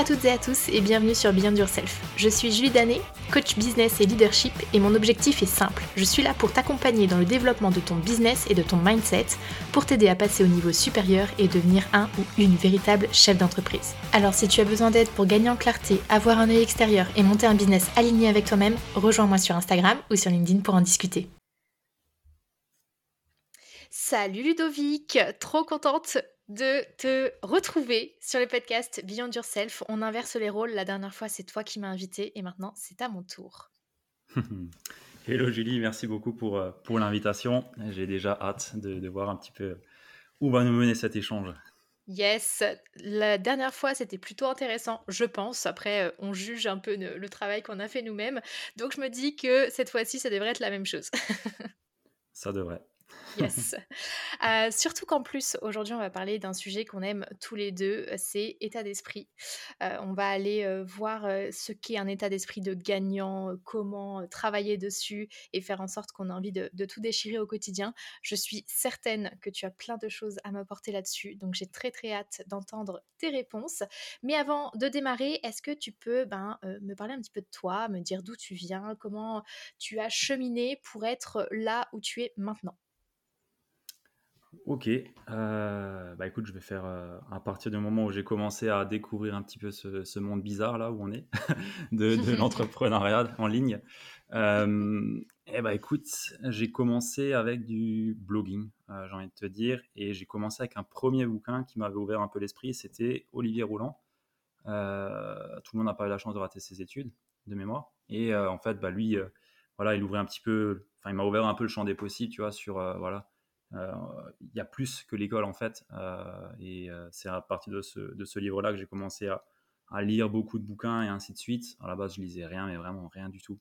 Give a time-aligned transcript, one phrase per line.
[0.00, 2.00] à toutes et à tous et bienvenue sur Beyond Yourself.
[2.16, 5.82] Je suis Julie Danet, coach business et leadership et mon objectif est simple.
[5.94, 9.26] Je suis là pour t'accompagner dans le développement de ton business et de ton mindset
[9.72, 13.92] pour t'aider à passer au niveau supérieur et devenir un ou une véritable chef d'entreprise.
[14.14, 17.22] Alors si tu as besoin d'aide pour gagner en clarté, avoir un œil extérieur et
[17.22, 21.28] monter un business aligné avec toi-même, rejoins-moi sur Instagram ou sur LinkedIn pour en discuter.
[23.90, 26.16] Salut Ludovic, trop contente
[26.50, 29.84] de te retrouver sur le podcast Beyond Yourself.
[29.88, 30.72] On inverse les rôles.
[30.72, 33.70] La dernière fois, c'est toi qui m'as invité et maintenant, c'est à mon tour.
[35.28, 37.64] Hello Julie, merci beaucoup pour, euh, pour l'invitation.
[37.90, 39.78] J'ai déjà hâte de, voir un petit peu
[40.40, 41.54] où va nous mener cet échange.
[42.08, 42.64] Yes,
[42.96, 45.66] la dernière fois c'était plutôt intéressant, je pense.
[45.66, 48.40] Après, euh, on juge un peu le travail qu'on a fait nous-mêmes.
[48.76, 51.10] Donc je me dis que cette fois-ci, ça devrait être la même chose.
[52.32, 52.82] ça devrait.
[53.38, 53.74] Yes.
[54.42, 58.06] Euh, surtout qu'en plus, aujourd'hui, on va parler d'un sujet qu'on aime tous les deux,
[58.16, 59.28] c'est état d'esprit.
[59.82, 64.78] Euh, on va aller euh, voir ce qu'est un état d'esprit de gagnant, comment travailler
[64.78, 67.92] dessus et faire en sorte qu'on a envie de, de, tout déchirer au quotidien.
[68.22, 71.90] Je suis certaine que tu as plein de choses à m'apporter là-dessus, donc j'ai très
[71.90, 73.82] très hâte d'entendre tes réponses.
[74.22, 77.50] Mais avant de démarrer, est-ce que tu peux ben, me parler un petit peu de
[77.52, 79.42] toi, me dire d'où tu viens, comment
[79.78, 82.78] tu as cheminé pour être là où tu es maintenant?
[84.66, 88.68] Ok, euh, bah écoute, je vais faire euh, à partir du moment où j'ai commencé
[88.68, 91.26] à découvrir un petit peu ce, monde bizarre là où on est
[91.92, 93.80] de, l'entrepreneuriat en ligne.
[94.32, 96.08] Euh, et eh bah écoute,
[96.42, 100.84] j'ai commencé avec du blogging, j'ai envie de te dire, et j'ai commencé avec un
[100.84, 103.98] premier bouquin qui m'avait ouvert un peu l'esprit, c'était Olivier Rouland.
[104.64, 107.10] tout le monde n'a pas eu la chance de rater ses études
[107.46, 109.16] de mémoire, et en fait, bah lui,
[109.76, 111.94] voilà, il ouvrait un petit peu, enfin il m'a ouvert un peu le champ des
[111.94, 113.29] possibles, tu vois, sur voilà euh,
[113.72, 115.84] il y a plus que l'école en fait.
[115.92, 119.44] Euh, et euh, c'est à partir de ce, de ce livre-là que j'ai commencé à,
[119.88, 121.76] à, lire beaucoup de bouquins et ainsi de suite.
[121.80, 123.58] À la base, je lisais rien, mais vraiment rien du tout.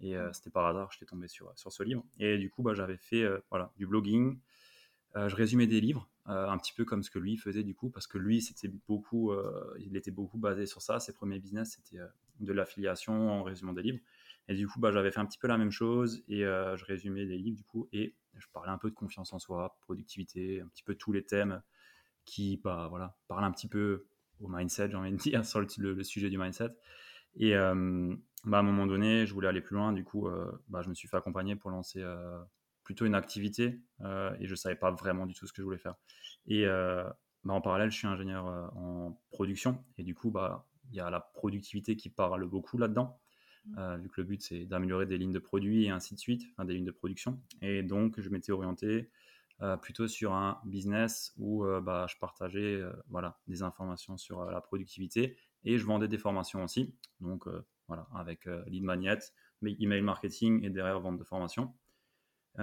[0.00, 2.04] Et c'était par hasard, j'étais tombé sur, sur ce livre.
[2.18, 4.36] Et du coup, bah, j'avais fait voilà, du blogging.
[5.14, 8.08] je résumais des livres, un petit peu comme ce que lui faisait du coup, parce
[8.08, 9.32] que lui, c'était beaucoup,
[9.78, 10.98] il était beaucoup basé sur ça.
[10.98, 12.02] Ses premiers business, c'était
[12.40, 14.00] de l'affiliation en résumant des livres.
[14.48, 17.24] Et du coup, bah, j'avais fait un petit peu la même chose et je résumais
[17.24, 17.88] des livres du coup.
[17.92, 21.24] Et je parlais un peu de confiance en soi, productivité, un petit peu tous les
[21.24, 21.62] thèmes
[22.24, 24.06] qui bah, voilà, parlent un petit peu
[24.40, 26.70] au mindset, j'ai envie de dire, sur le, sujet du mindset.
[27.36, 28.14] Et euh,
[28.44, 29.92] bah, à un moment donné, je voulais aller plus loin.
[29.92, 32.38] Du coup, euh, bah, je me suis fait accompagner pour lancer euh,
[32.84, 35.78] plutôt une activité et je ne savais pas vraiment du tout ce que je voulais
[35.78, 35.94] faire.
[36.46, 38.44] Et bah, en parallèle, je suis ingénieur
[38.76, 43.21] en production et du coup, bah, il y a la productivité qui parle beaucoup là-dedans.
[43.78, 46.42] Euh, vu que le but c'est d'améliorer des lignes de produits et ainsi de suite,
[46.52, 47.40] enfin, des lignes de production.
[47.60, 49.10] Et donc je m'étais orienté
[49.60, 54.60] euh, plutôt sur un business où euh, bah, je partageais voilà, des informations sur la
[54.60, 56.94] productivité et je vendais des formations aussi.
[57.20, 57.46] Donc
[57.86, 59.18] voilà, avec lead magnet,
[59.62, 61.72] email marketing et derrière vente de formation.
[62.58, 62.60] et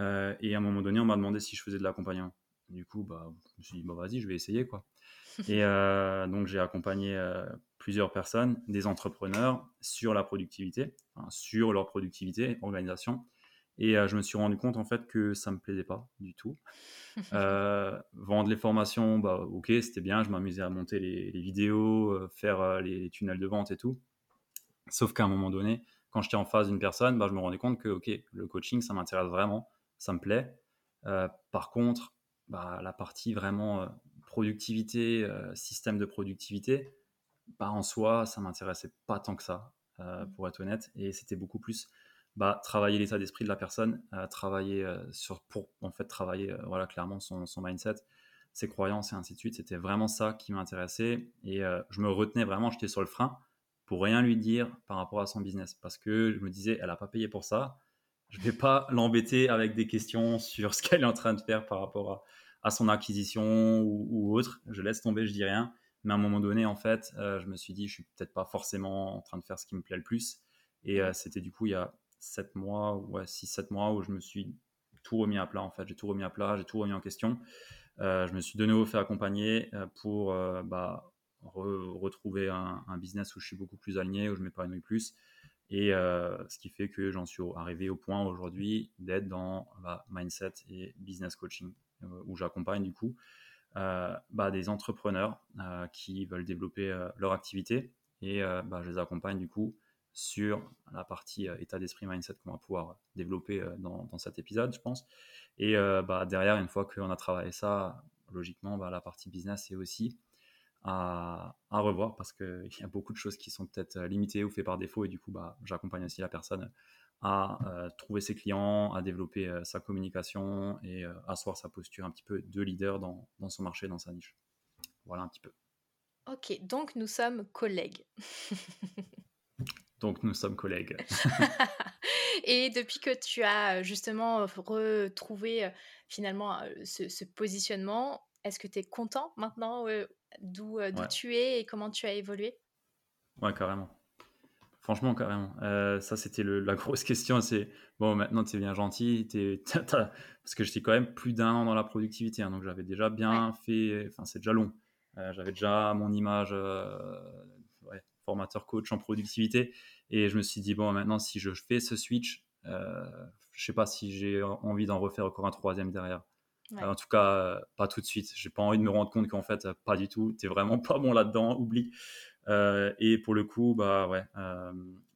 [0.55, 2.35] à un moment donné, on m'a demandé si je faisais de l'accompagnement.
[2.67, 4.67] Du coup, bah, je me suis dit, bah, vas-y, je vais essayer.
[4.67, 4.85] quoi.
[5.47, 5.61] Et
[6.29, 7.15] donc j'ai accompagné
[7.79, 10.93] plusieurs personnes, des entrepreneurs, sur la productivité,
[11.29, 13.25] sur leur productivité, organisation.
[13.79, 16.35] Et euh, je me suis rendu compte en fait que ça me plaisait pas du
[16.35, 16.57] tout.
[17.33, 22.29] Euh, vendre les formations, bah ok, c'était bien, je m'amusais à monter les, vidéos, euh,
[22.33, 23.99] faire les tunnels de vente et tout.
[24.89, 27.57] Sauf qu'à un moment donné, quand j'étais en face d'une personne, bah, je me rendais
[27.57, 30.55] compte que ok, le coaching, ça m'intéresse vraiment, ça me plaît.
[31.51, 32.13] par contre,
[32.47, 33.89] bah, la partie vraiment
[34.21, 36.93] productivité, système de productivité,
[37.57, 40.31] bah, en soi, ça m'intéressait pas tant que ça, euh, mmh.
[40.33, 40.91] pour être honnête.
[40.95, 41.87] Et c'était beaucoup plus
[42.35, 46.55] bah, travailler l'état d'esprit de la personne, euh, travailler euh, sur, pour en fait travailler
[46.65, 47.95] voilà, clairement son, son, mindset,
[48.53, 49.55] ses croyances et ainsi de suite.
[49.55, 51.31] C'était vraiment ça qui m'intéressait.
[51.43, 53.37] Et je me retenais vraiment, j'étais sur le frein
[53.85, 55.73] pour rien lui dire par rapport à son business.
[55.73, 57.79] Parce que je me disais, elle n'a pas payé pour ça.
[58.29, 61.41] Je ne vais pas l'embêter avec des questions sur ce qu'elle est en train de
[61.41, 62.23] faire par rapport à,
[62.63, 64.61] à son acquisition ou, ou, autre.
[64.69, 65.73] Je laisse tomber, je dis rien.
[66.03, 68.33] Mais à un moment donné, en fait, euh, je me suis dit, je suis peut-être
[68.33, 70.39] pas forcément en train de faire ce qui me plaît le plus.
[70.83, 74.11] Et euh, c'était du coup il y a 7 mois, ouais, 6-7 mois où je
[74.11, 74.55] me suis
[75.03, 75.87] tout remis à plat, en fait.
[75.87, 77.37] J'ai tout remis à plat, j'ai tout remis en question.
[77.99, 79.69] Euh, je me suis de nouveau fait accompagner
[80.01, 81.11] pour bah,
[81.41, 85.15] retrouver un, business où je suis beaucoup plus aligné, où je m'épanouis plus.
[85.69, 90.53] Et ce qui fait que j'en suis arrivé au point aujourd'hui d'être dans bah, mindset
[90.69, 91.73] et business coaching,
[92.25, 93.15] où j'accompagne du coup
[93.75, 99.37] bah, des entrepreneurs euh, qui veulent développer euh, leur activité et bah, je les accompagne
[99.37, 99.73] du coup
[100.11, 100.61] sur
[100.91, 105.07] la partie état d'esprit mindset qu'on va pouvoir développer dans, cet épisode, je pense.
[105.57, 110.17] Et bah, derrière, une fois qu'on a travaillé ça, logiquement, la partie business, c'est aussi
[110.83, 114.65] à, revoir parce qu'il y a beaucoup de choses qui sont peut-être limitées ou faites
[114.65, 116.69] par défaut et du coup bah, j'accompagne aussi la personne
[117.21, 117.59] à
[117.97, 122.61] trouver ses clients, à développer sa communication et asseoir sa posture un petit peu de
[122.61, 124.35] leader dans, dans son marché, dans sa niche.
[125.05, 125.51] Voilà un petit peu.
[126.27, 128.05] Ok, donc nous sommes collègues.
[129.99, 130.95] donc nous sommes collègues.
[132.43, 135.71] Et depuis que tu as justement retrouvé
[136.07, 139.85] finalement ce, positionnement, est-ce que tu es content maintenant
[140.39, 140.79] d'où
[141.09, 142.57] tu es et comment tu as évolué?
[143.41, 143.98] Ouais, carrément.
[144.89, 145.53] Franchement, carrément.
[146.01, 147.41] ça, c'était la grosse question.
[147.41, 147.69] C'est
[147.99, 149.27] bon, maintenant, tu es bien gentil.
[149.63, 152.41] Parce que j'étais quand même plus d'un an dans la productivité.
[152.41, 154.07] Hein, donc, j'avais déjà bien fait.
[154.09, 154.71] Enfin, c'est déjà long.
[155.15, 156.55] j'avais déjà mon image
[158.29, 159.73] formateur coach en productivité.
[160.11, 163.05] Et je me suis dit, bon, maintenant, si je fais ce switch, euh,
[163.51, 166.21] je sais pas si j'ai envie d'en refaire encore un troisième derrière.
[166.71, 168.31] en tout cas, euh, pas tout de suite.
[168.35, 170.33] J'ai pas envie de me rendre compte qu'en fait, pas du tout.
[170.33, 171.91] T'es vraiment pas bon là-dedans, oublie.
[172.49, 174.23] Euh, et pour le coup, bah ouais,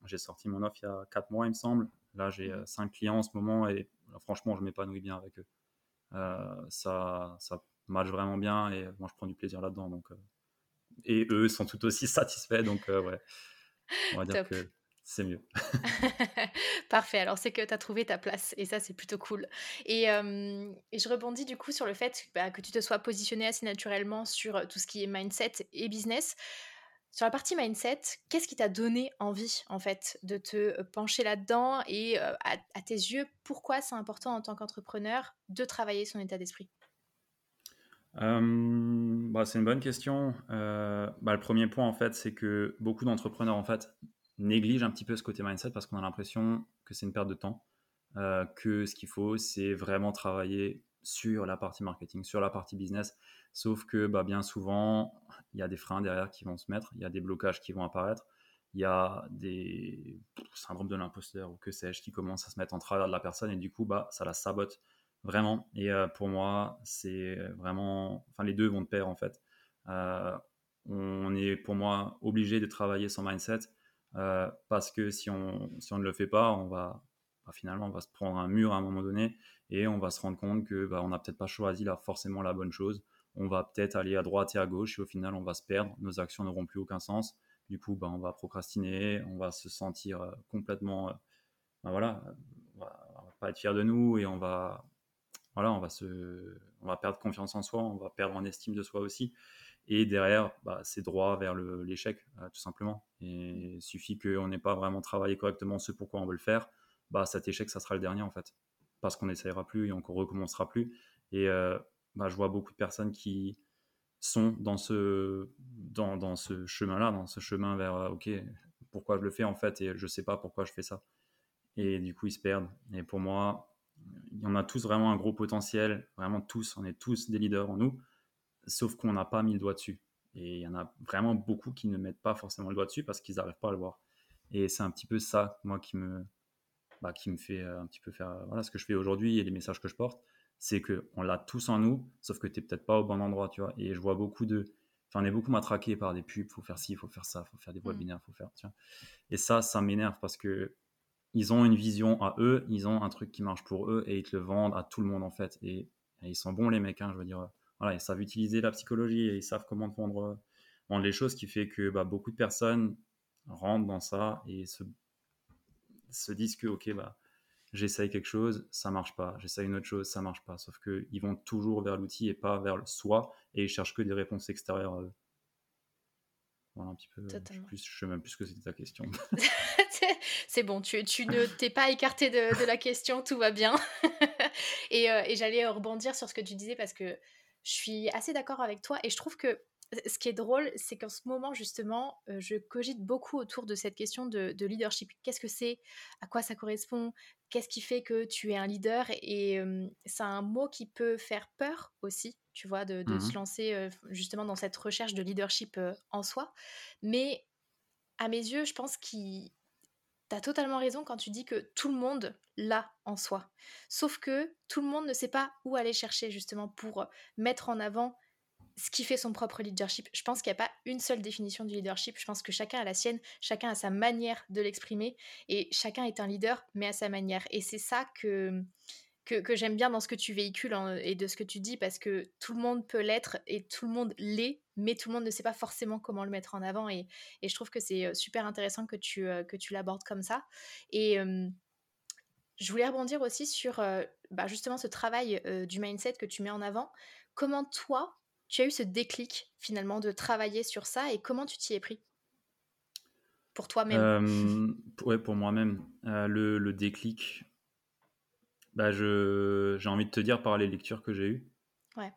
[0.06, 1.89] j'ai sorti mon offre il y a 4 mois, il me semble.
[2.15, 3.89] Là, j'ai 5 clients en ce moment et
[4.19, 5.45] franchement, je m'épanouis bien avec eux.
[6.69, 9.89] ça, ça match vraiment bien et moi, je prends du plaisir là-dedans.
[9.89, 10.07] Donc,
[11.06, 12.63] et eux sont tout aussi satisfaits.
[12.63, 13.19] Donc, ouais,
[14.13, 14.69] on va dire que
[15.03, 15.41] c'est mieux.
[16.89, 19.47] Parfait, alors c'est que tu as trouvé ta place et ça c'est plutôt cool.
[19.85, 23.65] Et, je rebondis du coup sur le fait bah, que tu te sois positionné assez
[23.65, 26.35] naturellement sur tout ce qui est mindset et business.
[27.13, 31.81] Sur la partie mindset, qu'est-ce qui t'a donné envie en fait de te pencher là-dedans
[31.88, 36.68] et à, tes yeux, pourquoi c'est important en tant qu'entrepreneur de travailler son état d'esprit?
[38.15, 40.33] Bah, c'est une bonne question.
[40.50, 43.89] bah, le premier point en fait, c'est que beaucoup d'entrepreneurs en fait
[44.38, 47.27] néglige un petit peu ce côté mindset parce qu'on a l'impression que c'est une perte
[47.27, 47.63] de temps,
[48.18, 52.76] euh, que ce qu'il faut, c'est vraiment travailler sur la partie marketing, sur la partie
[52.76, 53.16] business.
[53.54, 55.14] Sauf que bah, bien souvent,
[55.54, 57.62] il y a des freins derrière qui vont se mettre, il y a des blocages
[57.62, 58.26] qui vont apparaître,
[58.74, 60.20] il y a des
[60.54, 63.20] syndromes de l'imposteur ou que sais-je qui commencent à se mettre en travers de la
[63.20, 64.82] personne et du coup, bah, ça la sabote
[65.24, 65.70] vraiment.
[65.76, 69.42] Et euh, pour moi, c'est vraiment, enfin les deux vont de pair en fait.
[69.90, 70.38] Euh,
[70.86, 73.60] on est pour moi obligé de travailler son mindset
[74.16, 77.04] euh, parce que si on, si on ne le fait pas, on va
[77.45, 79.38] bah, finalement on va se prendre un mur à un moment donné
[79.69, 82.42] et on va se rendre compte que bah, on n'a peut-être pas choisi là forcément
[82.42, 83.04] la bonne chose.
[83.36, 85.63] On va peut-être aller à droite et à gauche et au final on va se
[85.63, 85.95] perdre.
[86.00, 87.36] Nos actions n'auront plus aucun sens.
[87.69, 91.13] Du coup, bah, on va procrastiner, on va se sentir euh, complètement, euh,
[91.84, 92.22] bah, voilà,
[92.75, 92.86] on va,
[93.16, 94.86] va pas être fier de nous et on va,
[95.56, 98.75] voilà, on va se, on va perdre confiance en soi, on va perdre en estime
[98.75, 99.34] de soi aussi.
[99.88, 100.51] Et derrière,
[100.84, 103.06] c'est droit vers l'échec, euh, tout simplement.
[103.19, 106.69] Il suffit qu'on n'ait pas vraiment travaillé correctement ce pourquoi on veut le faire,
[107.12, 108.54] bah, cet échec, ça sera le dernier en fait.
[109.02, 110.98] Parce qu'on n'essayera plus et on ne recommencera plus.
[111.32, 111.78] Et euh,
[112.16, 113.58] bah, je vois beaucoup de personnes qui
[114.20, 118.30] sont dans ce, dans, dans ce chemin-là, dans ce chemin vers euh, OK,
[118.92, 121.04] pourquoi je le fais en fait et je ne sais pas pourquoi je fais ça.
[121.76, 122.70] Et du coup, ils se perdent.
[122.94, 123.74] Et pour moi,
[124.44, 127.78] en a tous vraiment un gros potentiel, vraiment tous, on est tous des leaders en
[127.78, 128.00] nous
[128.68, 130.00] sauf qu'on n'a pas mis le doigt dessus.
[130.36, 133.04] Et il y en a vraiment beaucoup qui ne mettent pas forcément le doigt dessus
[133.04, 134.00] parce qu'ils n'arrivent pas à le voir.
[134.52, 136.26] Et c'est un petit peu ça, moi, qui me,
[137.04, 138.96] bah, qui me fait euh, un petit peu faire euh, voilà, ce que je fais
[138.96, 140.19] aujourd'hui et les messages que je porte.
[140.57, 143.50] C'est qu'on l'a tous en nous, sauf que tu n'es peut-être pas au bon endroit,
[143.50, 143.74] tu vois.
[143.78, 144.74] Et je vois beaucoup de.
[145.10, 147.57] Enfin, on est beaucoup matraqué par des pubs, faut faire ci, faut faire ça, faut
[147.57, 147.90] faire des mmh.
[147.90, 148.50] webinaires, faut faire.
[148.56, 148.74] Tu vois.
[149.30, 150.74] Et ça, ça m'énerve parce que
[151.33, 154.19] ils ont une vision à eux, ils ont un truc qui marche pour eux et
[154.19, 155.60] ils te le vendent à tout le monde en fait.
[155.62, 155.90] Et,
[156.22, 157.50] et ils sont bons les mecs, hein, je veux dire
[157.92, 160.40] ils savent utiliser la psychologie et ils savent comment vendre,
[161.02, 162.95] les choses, qui fait que bah, beaucoup de personnes
[163.48, 164.83] rentrent dans ça et se,
[166.14, 167.18] se disent que, ok, bah,
[167.74, 170.58] j'essaye quelque chose, ça marche pas, j'essaye une autre chose, ça marche pas.
[170.58, 174.02] Sauf qu'ils vont toujours vers l'outil et pas vers le soi et ils cherchent que
[174.02, 175.14] des réponses extérieures à eux.
[176.76, 177.28] Voilà un petit peu.
[177.30, 177.36] Je
[177.72, 179.06] ne sais même plus ce que c'était ta question.
[180.48, 183.76] c'est bon, tu, tu ne t'es pas écarté de, de, la question, tout va bien.
[184.92, 187.18] et, euh, et j'allais rebondir sur ce que tu disais parce que
[187.64, 189.62] je suis assez d'accord avec toi et je trouve que
[190.06, 193.95] ce qui est drôle, c'est qu'en ce moment, justement, je cogite beaucoup autour de cette
[193.95, 195.12] question de, leadership.
[195.23, 195.80] Qu'est-ce que c'est?
[196.21, 197.14] À quoi ça correspond?
[197.50, 199.06] Qu'est-ce qui fait que tu es un leader?
[199.21, 199.59] Et
[200.06, 203.90] c'est un mot qui peut faire peur aussi, tu vois, de, de se mmh lancer
[204.09, 205.80] justement dans cette recherche de leadership
[206.12, 206.54] en soi.
[207.02, 207.45] Mais
[208.18, 209.52] à mes yeux, je pense qu'il
[210.30, 213.50] tu as totalement raison quand tu dis que tout le monde l'a en soi.
[213.90, 217.06] Sauf que tout le monde ne sait pas où aller chercher justement pour
[217.38, 218.18] mettre en avant
[218.75, 220.09] ce qui fait son propre leadership.
[220.13, 222.18] Je pense qu'il n'y a pas une seule définition du leadership.
[222.18, 225.15] Je pense que chacun a la sienne, chacun a sa manière de l'exprimer
[225.47, 227.44] et chacun est un leader, mais à sa manière.
[227.51, 228.63] Et c'est ça que,
[229.25, 231.99] que, j'aime bien dans ce que tu véhicules et de ce que tu dis parce
[231.99, 235.25] que tout le monde peut l'être et tout le monde l'est mais tout le monde
[235.25, 236.89] ne sait pas forcément comment le mettre en avant.
[236.89, 237.07] Et,
[237.44, 240.44] je trouve que c'est super intéressant que tu, que tu l'abordes comme ça.
[240.92, 241.19] Et
[242.59, 243.75] je voulais rebondir aussi sur
[244.31, 246.92] bah, justement ce travail du mindset que tu mets en avant.
[247.35, 248.18] Comment toi,
[248.54, 251.80] tu as eu ce déclic finalement de travailler sur ça et comment tu t'y es
[251.80, 252.00] pris?
[253.56, 255.83] Pour toi-même Ouais, pour moi-même.
[256.04, 257.45] le, le, déclic,
[258.74, 261.48] bah, j'ai envie de te dire par les lectures que j'ai eues.
[261.98, 262.14] Ouais.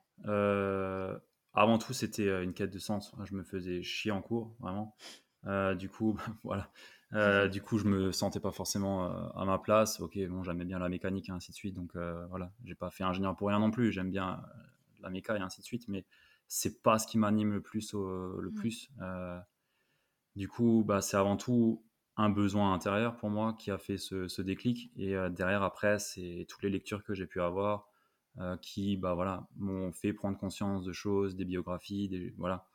[1.54, 3.14] avant tout, c'était une quête de sens.
[3.24, 4.94] Je me faisais chier en cours, vraiment.
[5.76, 6.70] du coup, voilà.
[7.14, 10.00] Euh, du coup, je me sentais pas forcément euh, à ma place.
[10.00, 11.74] Ok, bon, j'aimais bien la mécanique et ainsi de suite.
[11.74, 13.90] Donc euh, voilà, j'ai pas fait ingénieur pour rien non plus.
[13.90, 14.42] J'aime bien
[15.00, 16.04] la méca et ainsi de suite, mais
[16.48, 17.92] c'est pas ce qui m'anime le plus.
[17.94, 18.54] le mmh.
[18.54, 18.90] plus.
[20.36, 21.84] du coup, bah, c'est avant tout
[22.16, 24.90] un besoin intérieur pour moi qui a fait ce, déclic.
[24.96, 27.88] Et derrière, après, c'est toutes les lectures que j'ai pu avoir
[28.62, 32.66] qui, bah voilà, m'ont fait prendre conscience de choses, des biographies, des voilà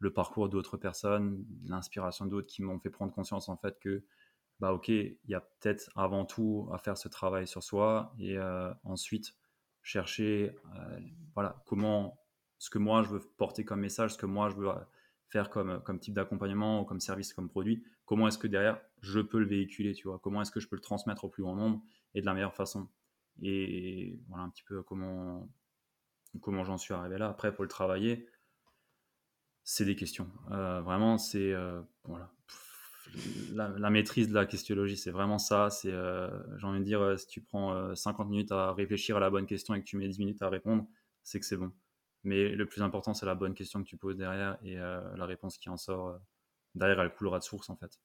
[0.00, 4.02] le parcours d'autres personnes, l'inspiration d'autres qui m'ont fait prendre conscience en fait que
[4.58, 8.36] bah ok, il y a peut-être avant tout à faire ce travail sur soi et
[8.36, 9.34] euh, ensuite
[9.82, 11.00] chercher euh,
[11.34, 12.18] voilà comment
[12.60, 14.68] ce que moi je veux porter comme message, ce que moi je veux
[15.30, 19.18] faire comme, comme type d'accompagnement ou comme service, comme produit, comment est-ce que derrière je
[19.18, 21.56] peux le véhiculer, tu vois, comment est-ce que je peux le transmettre au plus grand
[21.56, 21.82] nombre
[22.14, 22.88] et de la meilleure façon?
[23.42, 25.48] Et voilà un petit peu comment,
[26.42, 27.30] comment j'en suis arrivé là.
[27.30, 28.28] Après, pour le travailler,
[29.64, 30.30] c'est des questions.
[30.50, 32.30] Euh, vraiment, c'est euh, voilà.
[33.54, 35.68] La, maîtrise de la questionologie, c'est vraiment ça.
[35.86, 39.46] Euh, j'ai envie de dire, si tu prends 50 minutes à réfléchir à la bonne
[39.46, 40.86] question et que tu mets 10 minutes à répondre,
[41.24, 41.72] c'est que c'est bon.
[42.22, 45.58] Mais le plus important, c'est la bonne question que tu poses derrière et la réponse
[45.58, 46.18] qui en sort.
[46.74, 48.00] derrière, elle coulera de source en fait.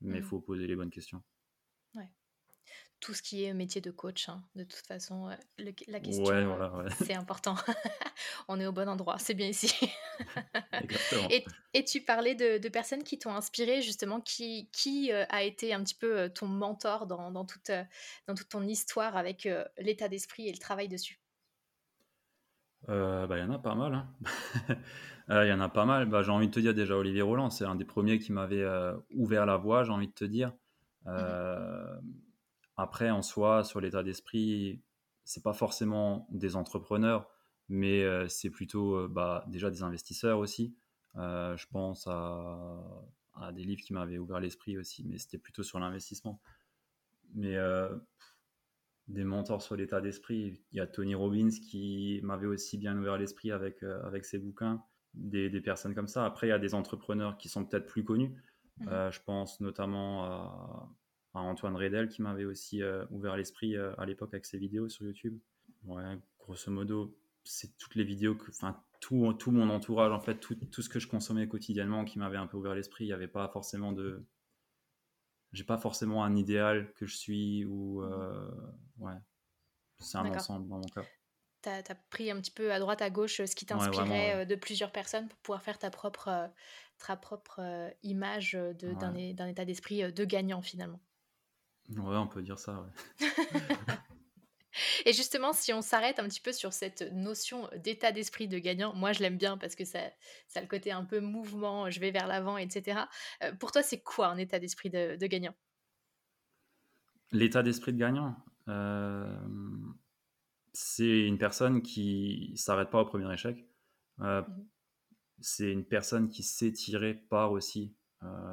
[0.00, 0.24] Mais il mmh.
[0.24, 1.22] faut poser les bonnes questions
[3.00, 4.28] tout ce qui est métier de coach.
[4.28, 4.44] Hein.
[4.54, 7.56] De toute façon, la question, euh, c'est important.
[8.48, 9.74] On est au bon endroit, c'est bien ici.
[11.30, 15.72] et, et, tu parlais de, personnes qui t'ont inspiré, justement, qui, qui euh, a été
[15.72, 17.70] un petit peu euh, ton mentor dans, dans, toute,
[18.26, 19.48] dans toute ton histoire avec
[19.78, 21.20] l'état d'esprit et le travail dessus?
[22.88, 23.94] Bah, il y en a pas mal.
[23.94, 24.08] Hein.
[25.32, 26.06] Il y en a pas mal.
[26.06, 28.66] Bah, j'ai envie de te dire déjà Olivier Roland, c'est un des premiers qui m'avait
[29.14, 30.52] ouvert la voie, j'ai envie de te dire.
[32.80, 34.82] Après, en soi, sur l'état d'esprit,
[35.24, 37.28] c'est pas forcément des entrepreneurs,
[37.68, 40.74] mais euh, c'est plutôt euh, bah, déjà des investisseurs aussi.
[41.16, 45.78] Euh, je pense à, des livres qui m'avaient ouvert l'esprit aussi, mais c'était plutôt sur
[45.78, 46.40] l'investissement.
[47.34, 47.56] Mais
[49.10, 53.18] des mentors sur l'état d'esprit, il y a Tony Robbins qui m'avait aussi bien ouvert
[53.18, 54.82] l'esprit avec, avec ses bouquins,
[55.14, 56.24] des, des, personnes comme ça.
[56.24, 58.34] Après, il y a des entrepreneurs qui sont peut-être plus connus.
[58.78, 59.10] Mmh.
[59.10, 60.88] je pense notamment
[61.34, 64.88] à Antoine Redel qui m'avait aussi euh, ouvert l'esprit euh, à l'époque avec ses vidéos
[64.88, 65.38] sur YouTube.
[65.84, 70.36] Ouais, grosso modo, c'est toutes les vidéos, que, enfin tout, tout mon entourage, en fait,
[70.36, 73.04] tout, tout, ce que je consommais quotidiennement qui m'avait un peu ouvert l'esprit.
[73.04, 74.24] Il n'y avait pas forcément de.
[75.52, 78.02] J'ai pas forcément un idéal que je suis ou.
[78.02, 78.50] Euh,
[78.98, 79.14] ouais.
[79.98, 81.04] C'est un ensemble dans mon cas.
[81.62, 84.92] Tu as, pris un petit peu à droite, à gauche ce qui t'inspirait de plusieurs
[84.92, 86.50] personnes pour pouvoir faire ta propre,
[87.06, 91.00] ta propre image d'un état d'esprit de gagnant finalement?
[91.90, 93.28] Ouais, on peut dire ça, ouais.
[95.06, 98.94] Et justement, si on s'arrête un petit peu sur cette notion d'état d'esprit de gagnant,
[98.94, 100.00] moi je l'aime bien parce que ça,
[100.48, 103.02] ça a le côté un peu mouvement, je vais vers l'avant, etc.
[103.42, 105.54] Euh, pour toi, c'est quoi un état d'esprit de, gagnant?
[107.32, 108.36] L'état d'esprit de gagnant,
[108.68, 109.36] euh,
[110.72, 113.64] c'est une personne qui s'arrête pas au premier échec.
[114.20, 114.66] Euh, mmh
[115.42, 117.96] c'est une personne qui sait tirer part aussi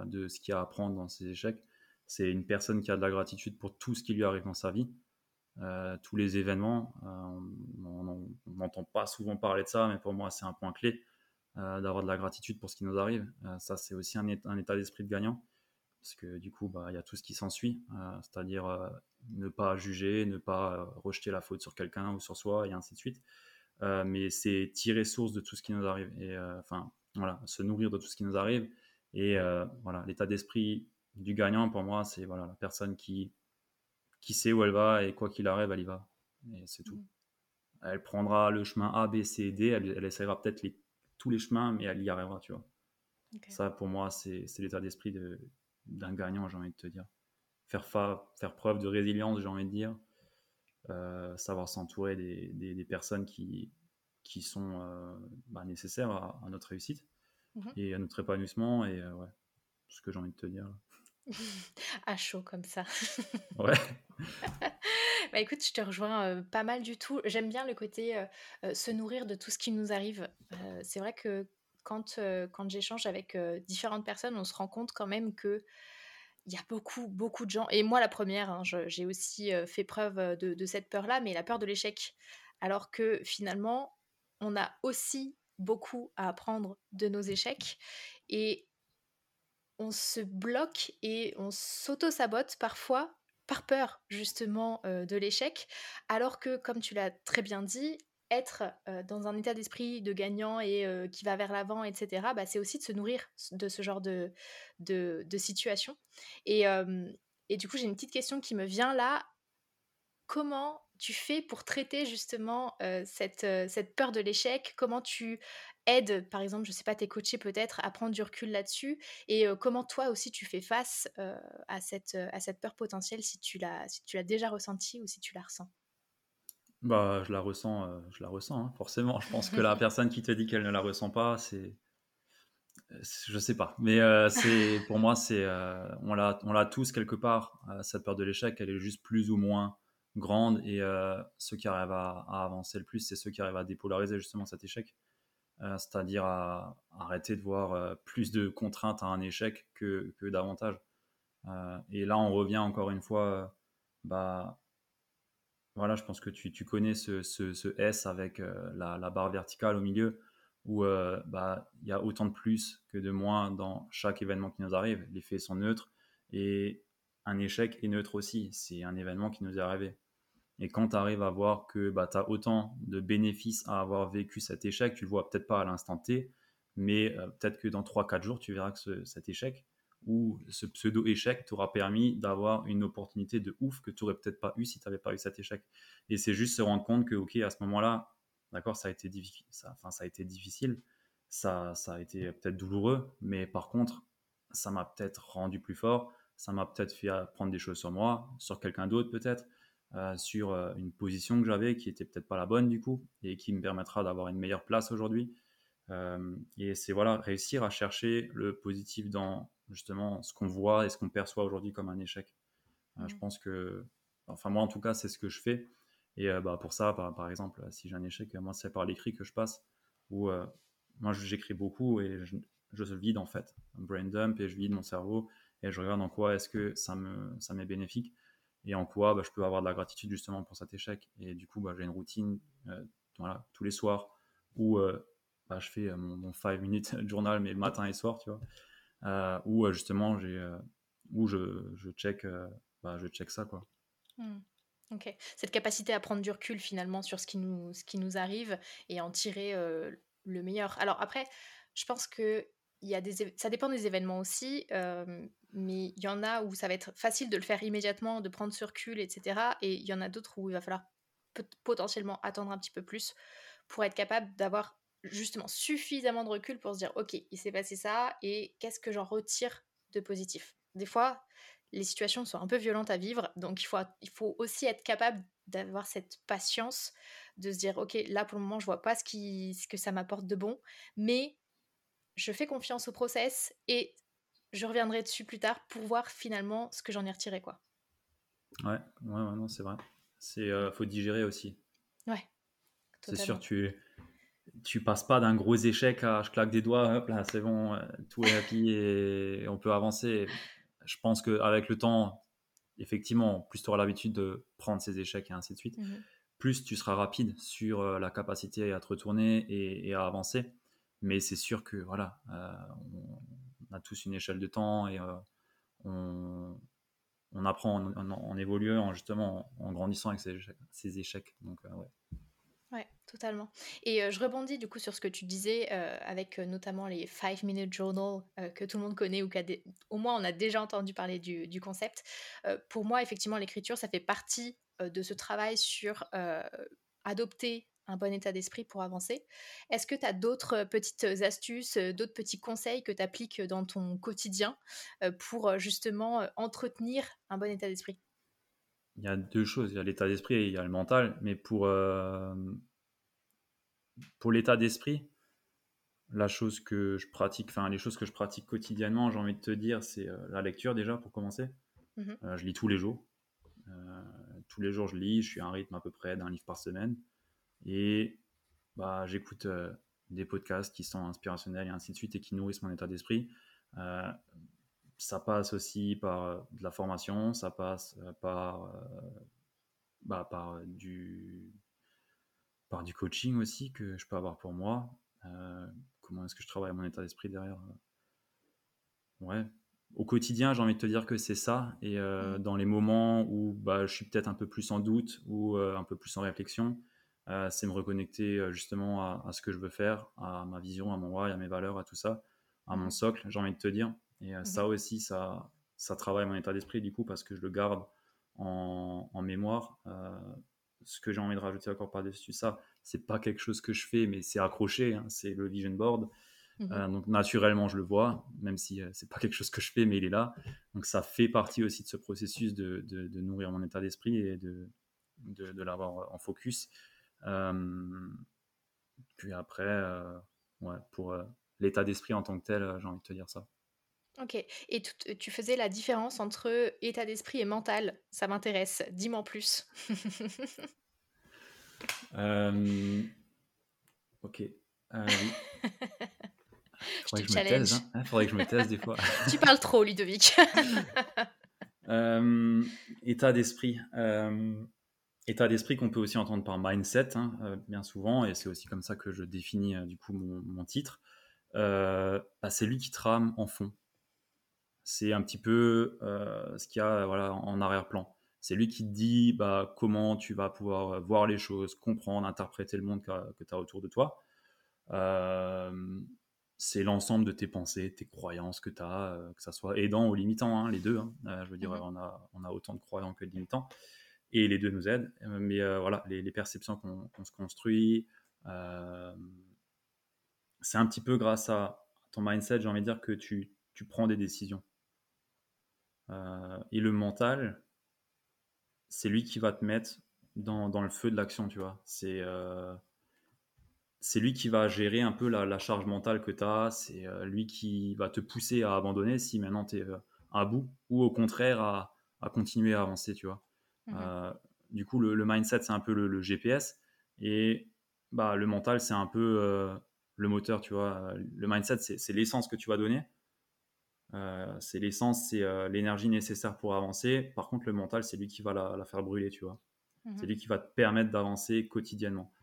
[0.05, 1.61] de ce qu'il y a à apprendre dans ses échecs.
[2.05, 4.53] C'est une personne qui a de la gratitude pour tout ce qui lui arrive dans
[4.53, 4.89] sa vie,
[5.61, 6.93] euh, tous les événements.
[7.03, 7.39] Euh,
[7.83, 11.03] on n'entend pas souvent parler de ça, mais pour moi, c'est un point clé
[11.57, 13.25] euh, d'avoir de la gratitude pour ce qui nous arrive.
[13.57, 15.43] ça, c'est aussi un, état d'esprit de gagnant,
[15.99, 17.83] parce que du coup, bah, il y a tout ce qui s'ensuit,
[18.21, 18.91] c'est-à-dire
[19.31, 22.93] ne pas juger, ne pas rejeter la faute sur quelqu'un ou sur soi, et ainsi
[22.93, 23.21] de suite.
[23.81, 27.89] mais c'est tirer source de tout ce qui nous arrive, et enfin, voilà, se nourrir
[27.89, 28.69] de tout ce qui nous arrive.
[29.15, 29.37] Et
[29.81, 33.31] voilà, l'état d'esprit du gagnant, pour moi, c'est voilà, la personne qui,
[34.27, 36.05] qui sait où elle va et quoi qu'il arrive, elle y va.
[36.53, 36.97] Et c'est tout.
[36.97, 37.07] Mm.
[37.83, 40.77] Elle prendra le chemin A, B, C, D, elle, elle essaiera peut-être les,
[41.17, 42.67] tous les chemins, mais elle y arrivera, tu vois.
[43.47, 45.15] Ça, pour moi, c'est l'état d'esprit
[45.85, 47.05] d'un gagnant, j'ai envie de te dire.
[47.67, 49.95] Faire, faire preuve de résilience, j'ai envie de dire.
[50.89, 53.71] Euh, savoir s'entourer des, des, personnes qui,
[54.23, 55.17] qui sont euh,
[55.47, 57.05] bah, nécessaires à, notre réussite
[57.55, 57.71] mm-hmm.
[57.77, 58.85] et à notre épanouissement.
[58.85, 59.29] Et euh, ouais,
[59.87, 60.67] ce que j'ai envie de te dire.
[62.05, 62.83] À chaud comme ça.
[63.57, 63.73] Ouais.
[65.31, 67.21] bah écoute, je te rejoins pas mal du tout.
[67.25, 68.23] J'aime bien le côté
[68.73, 70.27] se nourrir de tout ce qui nous arrive.
[70.83, 71.47] c'est vrai que
[71.83, 72.19] quand,
[72.51, 75.63] quand j'échange avec différentes personnes, on se rend compte quand même que
[76.45, 79.83] il y a beaucoup, beaucoup de gens, et moi la première, hein, j'ai aussi fait
[79.83, 82.15] preuve de, de cette peur-là, mais la peur de l'échec.
[82.61, 83.97] Alors que finalement,
[84.39, 87.77] on a aussi beaucoup à apprendre de nos échecs
[88.29, 88.66] et
[89.79, 93.13] on se bloque et on s'auto-sabote parfois
[93.45, 95.67] par peur justement de l'échec,
[96.09, 97.97] alors que comme tu l'as très bien dit,
[98.29, 98.63] être
[99.07, 102.77] dans un état d'esprit de gagnant et qui va vers l'avant, etc., bah, c'est aussi
[102.77, 104.33] de se nourrir de ce genre de,
[104.79, 105.95] de, situation.
[106.45, 106.65] Et,
[107.49, 109.25] et du coup, j'ai une petite question qui me vient là.
[110.25, 114.73] Comment tu fais pour traiter justement cette, cette peur de l'échec?
[114.75, 115.39] Comment tu
[115.87, 119.45] aides, par exemple, je sais pas, tes coachés peut-être à prendre du recul là-dessus Et
[119.59, 121.07] comment toi aussi tu fais face
[121.67, 125.07] à, cette, à cette peur potentielle si tu l'as si tu l'as déjà ressentie ou
[125.07, 125.69] si tu la ressens?
[126.83, 129.19] Bah, je la ressens, je la ressens, hein, forcément.
[129.19, 131.75] Je pense que la personne qui te dit qu'elle ne la ressent pas, c'est,
[132.91, 133.75] je sais pas.
[133.79, 135.45] Mais c'est, pour moi, c'est,
[136.01, 137.59] on l'a, on l'a tous quelque part.
[137.81, 139.77] cette peur de l'échec, elle est juste plus ou moins
[140.15, 140.61] grande.
[140.65, 140.81] Et
[141.37, 144.63] ceux qui arrivent à, avancer le plus, c'est ceux qui arrivent à dépolariser justement cet
[144.63, 144.95] échec.
[145.59, 150.77] C'est-à-dire à, arrêter de voir plus de contraintes à un échec que, davantage.
[151.91, 153.55] et là, on revient encore une fois,
[154.03, 154.59] bah,
[155.75, 160.19] voilà, je pense que tu, connais ce, S avec la, la, barre verticale au milieu,
[160.65, 164.61] où bah, il y a autant de plus que de moins dans chaque événement qui
[164.61, 165.07] nous arrive.
[165.11, 165.89] Les faits sont neutres
[166.31, 166.83] et
[167.25, 168.49] un échec est neutre aussi.
[168.53, 169.95] C'est un événement qui nous est arrivé.
[170.59, 174.09] Et quand tu arrives à voir que bah, tu as autant de bénéfices à avoir
[174.09, 176.33] vécu cet échec, tu le vois peut-être pas à l'instant T,
[176.75, 179.65] mais euh, peut-être que dans 3-4 jours, tu verras que cet échec
[180.05, 184.53] ou ce pseudo-échec t'aura permis d'avoir une opportunité de ouf que tu n'aurais peut-être pas
[184.55, 185.63] eu si tu n'avais pas eu cet échec.
[186.09, 188.09] Et c'est juste se rendre compte que, ok, à ce moment-là,
[188.51, 189.11] d'accord, ça a été
[189.49, 190.81] ça, ça a été difficile,
[191.29, 194.03] ça, ça a été peut-être douloureux, mais par contre,
[194.51, 198.29] ça m'a peut-être rendu plus fort, ça m'a peut-être fait apprendre des choses sur moi,
[198.37, 199.45] sur quelqu'un d'autre peut-être,
[199.95, 203.05] euh, sur euh, une position que j'avais qui était peut-être pas la bonne du coup
[203.23, 205.33] et qui me permettra d'avoir une meilleure place aujourd'hui.
[205.89, 210.89] Euh, et c'est voilà réussir à chercher le positif dans justement ce qu'on voit et
[210.89, 212.35] ce qu'on perçoit aujourd'hui comme un échec.
[213.07, 213.19] Je mmh.
[213.19, 213.85] pense que,
[214.27, 215.69] enfin moi en tout cas c'est ce que je fais.
[216.17, 219.23] Et bah, pour ça, par, exemple, si j'ai un échec, moi c'est par l'écrit que
[219.23, 219.63] je passe.
[220.09, 220.31] Ou
[220.99, 222.35] moi j'écris beaucoup et je,
[222.73, 225.29] je vide en fait, un brain dump et je vide mon cerveau
[225.63, 228.13] et je regarde en quoi est-ce que ça me ça m'est bénéfique
[228.67, 231.09] et en quoi bah, je peux avoir de la gratitude justement pour cet échec.
[231.19, 232.83] Et du coup, bah, j'ai une routine euh,
[233.53, 234.09] tous les soirs
[234.55, 235.07] où euh,
[235.47, 239.71] bah, je fais euh, mon 5 minutes journal, mais matin et soir, tu vois, où
[239.71, 240.55] justement j'ai,
[241.13, 243.65] où je, check, je check ça, quoi.
[244.17, 244.39] Mmh.
[244.91, 245.15] Ok.
[245.35, 248.57] Cette capacité à prendre du recul finalement sur ce qui nous arrive
[248.89, 249.53] et en tirer
[250.25, 250.77] le meilleur.
[250.79, 251.25] Alors après,
[251.73, 252.47] je pense que
[252.81, 254.65] il y a des, ça dépend des événements aussi
[255.53, 258.29] mais il y en a où ça va être facile de le faire immédiatement, de
[258.29, 259.57] prendre ce recul, etc.
[259.61, 260.83] Et il y en a d'autres où il va falloir
[261.63, 263.15] potentiellement attendre un petit peu plus
[263.67, 267.75] pour être capable d'avoir justement suffisamment de recul pour se dire ok il s'est passé
[267.75, 270.55] ça et qu'est-ce que j'en retire de positif?
[270.75, 271.23] Des fois
[271.73, 274.83] les situations sont un peu violentes à vivre donc il faut, il faut aussi être
[274.83, 276.93] capable d'avoir cette patience
[277.37, 279.77] de se dire ok là pour le moment je vois pas ce, qui, ce que
[279.77, 280.59] ça m'apporte de bon
[280.95, 281.37] mais
[282.17, 283.93] je fais confiance au process et
[284.51, 287.61] je reviendrai dessus plus tard pour voir finalement ce que j'en ai retiré quoi.
[288.63, 289.75] Ouais, ouais, non, c'est vrai.
[290.19, 291.57] C'est euh, faut digérer aussi.
[292.07, 292.27] Ouais.
[293.01, 293.73] C'est sûr, tu
[294.63, 297.75] tu passes pas d'un gros échec à je claque des doigts, hop là, c'est bon,
[297.75, 300.27] euh, tout est happy et on peut avancer.
[300.85, 302.25] Je pense qu'avec le temps,
[302.77, 305.95] effectivement, plus tu auras l'habitude de prendre ces échecs et ainsi de suite, mmh
[306.37, 310.53] plus tu seras rapide sur euh, la capacité à te retourner et, à avancer.
[311.01, 312.19] Mais c'est sûr que voilà,
[313.71, 315.15] on a tous une échelle de temps et euh,
[315.85, 320.21] on, apprend en, évoluant, justement, en, grandissant avec
[320.71, 321.35] ces échecs.
[321.41, 321.87] Donc, euh, ouais.
[322.69, 323.49] Ouais, totalement.
[323.83, 327.43] Et euh, je rebondis du coup sur ce que tu disais avec notamment les 5
[327.43, 328.21] minute journal
[328.55, 329.29] que tout le monde connaît ou
[329.89, 332.03] au moins on a déjà entendu parler du, du concept.
[332.67, 336.03] pour moi, effectivement, l'écriture, ça fait partie de ce travail sur
[337.05, 339.23] adopter un bon état d'esprit pour avancer.
[339.69, 343.97] Est-ce que tu as d'autres petites astuces, d'autres petits conseils que tu appliques dans ton
[343.97, 344.57] quotidien
[345.19, 347.97] pour justement entretenir un bon état d'esprit?
[348.97, 350.69] Il y a deux choses, il y a l'état d'esprit et il y a le
[350.69, 351.69] mental, mais pour,
[354.19, 355.07] pour l'état d'esprit,
[356.11, 359.41] la chose que je pratique, enfin les choses que je pratique quotidiennement, j'ai envie de
[359.41, 361.49] te dire, c'est la lecture déjà pour commencer.
[361.97, 363.03] Mmh je lis tous les jours.
[364.47, 366.45] tous les jours je lis, je suis à un rythme à peu près d'un livre
[366.45, 366.95] par semaine.
[367.67, 368.19] Et
[368.75, 369.71] bah, j'écoute, euh,
[370.09, 373.29] des podcasts qui sont inspirationnels et ainsi de suite et qui nourrissent mon état d'esprit.
[374.97, 378.73] ça passe aussi par de la formation, ça passe par,
[380.03, 381.51] bah, par, du,
[382.69, 384.89] par du coaching aussi que je peux avoir pour moi.
[386.01, 387.59] comment est-ce que je travaille mon état d'esprit derrière
[389.19, 389.45] Ouais,
[389.95, 391.75] au quotidien, j'ai envie de te dire que c'est ça.
[391.81, 392.43] Et euh, mmh.
[392.43, 395.75] dans les moments où bah, je suis peut-être un peu plus en doute ou euh,
[395.75, 396.77] un peu plus en réflexion,
[397.29, 400.97] euh, c'est me reconnecter justement à, ce que je veux faire, à ma vision, à
[400.97, 402.23] mon why, à mes valeurs, à tout ça,
[402.67, 402.91] à mon mmh.
[402.91, 403.93] socle, j'ai envie de te dire.
[404.21, 407.41] Et mmh ça aussi, ça, ça travaille mon état d'esprit du coup parce que je
[407.41, 407.83] le garde
[408.37, 409.79] en, mémoire.
[410.83, 413.85] ce que j'ai envie de rajouter encore par-dessus ça, c'est pas quelque chose que je
[413.85, 416.07] fais, mais c'est accroché, hein, c'est le vision board.
[416.59, 419.61] Mmh euh, donc naturellement, je le vois, même si euh, c'est pas quelque chose que
[419.61, 420.33] je fais, mais il est là.
[420.73, 424.37] Donc ça fait partie aussi de ce processus de, de, nourrir mon état d'esprit et
[424.37, 424.67] de,
[425.19, 426.69] de, l'avoir en focus.
[427.25, 428.09] Euh,
[429.17, 429.83] puis après,
[430.61, 431.17] ouais, pour
[431.59, 433.45] l'état d'esprit en tant que tel, j'ai envie de te dire ça.
[434.21, 434.35] Ok.
[434.69, 437.99] Et tu, tu faisais la différence entre état d'esprit et mental?
[438.09, 438.83] Ça m'intéresse.
[438.91, 439.67] Dis-moi plus.
[444.23, 444.41] ok.
[444.93, 445.31] oui.
[447.05, 448.03] Faudrait que je me taise, hein.
[448.05, 448.95] Faudrait que je me taise des fois.
[449.29, 450.35] tu parles trop, Ludovic.
[451.89, 452.63] Euh,
[453.03, 453.79] état d'esprit.
[455.27, 458.49] Euh, état d'esprit qu'on peut aussi entendre par mindset, hein, euh, bien souvent, et c'est
[458.49, 461.01] aussi comme ça que je définis du coup mon, titre.
[461.53, 463.71] Bah, c'est lui qui trame en fond.
[464.83, 468.15] C'est un petit peu ce qu'il y a voilà, en arrière-plan.
[468.39, 472.77] C'est lui qui te dit bah, comment tu vas pouvoir voir les choses, comprendre, interpréter
[472.77, 474.23] le monde que, tu as autour de toi.
[474.91, 475.99] Euh,
[476.57, 480.09] c'est l'ensemble de tes pensées, tes croyances que tu as, euh, que ça soit aidant
[480.09, 480.97] ou limitant, hein, les deux.
[480.97, 481.13] Hein.
[481.27, 483.67] Euh, je veux dire, mmh on, a, on a autant de croyants que de limitants.
[484.33, 485.11] Et les deux nous aident.
[485.23, 488.07] Euh, mais voilà, les, perceptions qu'on se construit,
[490.61, 493.51] c'est un petit peu grâce à ton mindset, j'ai envie de dire, que tu,
[493.89, 494.63] prends des décisions.
[496.09, 497.61] et le mental,
[498.89, 499.91] c'est lui qui va te mettre
[500.35, 501.81] dans, le feu de l'action, tu vois.
[503.99, 507.25] C'est lui qui va gérer un peu la, charge mentale que tu as, c'est euh,
[507.25, 509.97] lui qui va te pousser à abandonner si maintenant tu es euh,
[510.31, 511.93] à bout, ou au contraire à,
[512.33, 513.43] continuer à avancer, tu vois.
[513.87, 514.33] Mmh euh,
[514.71, 516.77] du coup, le, mindset, c'est un peu le, GPS,
[517.21, 517.69] et
[518.11, 519.79] bah, le mental, c'est un peu
[520.17, 521.13] le moteur, tu vois.
[521.35, 523.01] Le mindset, c'est l'essence que tu vas donner.
[524.59, 527.31] c'est l'essence, c'est l'énergie nécessaire pour avancer.
[527.33, 529.57] Par contre, le mental, c'est lui qui va la, faire brûler, tu vois.
[530.03, 532.33] Mmh c'est lui qui va te permettre d'avancer quotidiennement.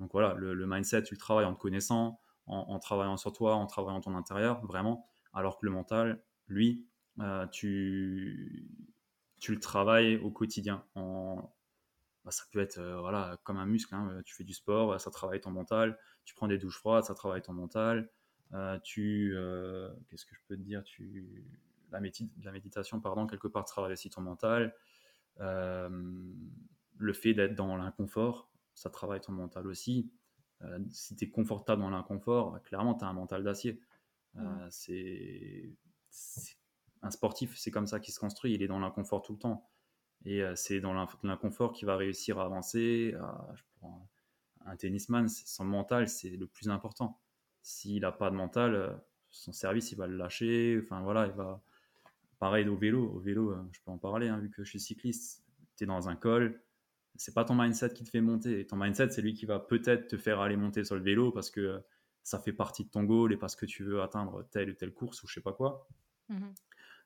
[0.00, 3.66] Donc voilà, le, mindset, tu le travailles en te connaissant, en, travaillant sur toi, en
[3.66, 5.06] travaillant ton intérieur, vraiment.
[5.32, 6.86] Alors que le mental, lui,
[7.20, 8.68] euh, tu,
[9.44, 10.82] tu le travailles au quotidien.
[10.94, 11.52] En,
[12.24, 13.94] bah, ça peut être euh, voilà, comme un muscle.
[13.94, 14.22] Hein.
[14.24, 15.98] Tu fais du sport, ça travaille ton mental.
[16.24, 18.10] Tu prends des douches froides, ça travaille ton mental.
[18.54, 19.36] Euh, tu,
[20.08, 21.44] qu'est-ce que je peux te dire tu,
[21.90, 22.00] la,
[22.42, 24.74] la méditation, pardon, quelque part, travaille aussi ton mental.
[25.38, 30.10] le fait d'être dans l'inconfort, ça travaille ton mental aussi.
[30.62, 33.78] Euh, si tu es confortable dans l'inconfort, bah, clairement, tu as un mental d'acier.
[34.36, 35.76] Euh, c'est
[37.04, 38.54] un sportif, c'est comme ça qu'il se construit.
[38.54, 39.70] Il est dans l'inconfort tout le temps.
[40.24, 43.14] Et euh, c'est dans l'inconfort qu'il va réussir à avancer.
[44.66, 47.20] un tennisman, son mental, c'est le plus important.
[47.62, 50.80] S'il n'a pas de mental, son service, il va le lâcher.
[50.82, 51.62] Enfin voilà, il va.
[52.38, 53.10] Pareil au vélo.
[53.10, 55.44] Au vélo, je peux en parler, hein, vu que je suis cycliste.
[55.76, 56.60] Tu es dans un col,
[57.16, 58.66] c'est pas ton mindset qui te fait monter.
[58.66, 61.50] Ton mindset, c'est lui qui va peut-être te faire aller monter sur le vélo parce
[61.50, 61.82] que
[62.22, 64.92] ça fait partie de ton goal et parce que tu veux atteindre telle ou telle
[64.92, 65.86] course ou je sais pas quoi.
[66.28, 66.54] Mhm.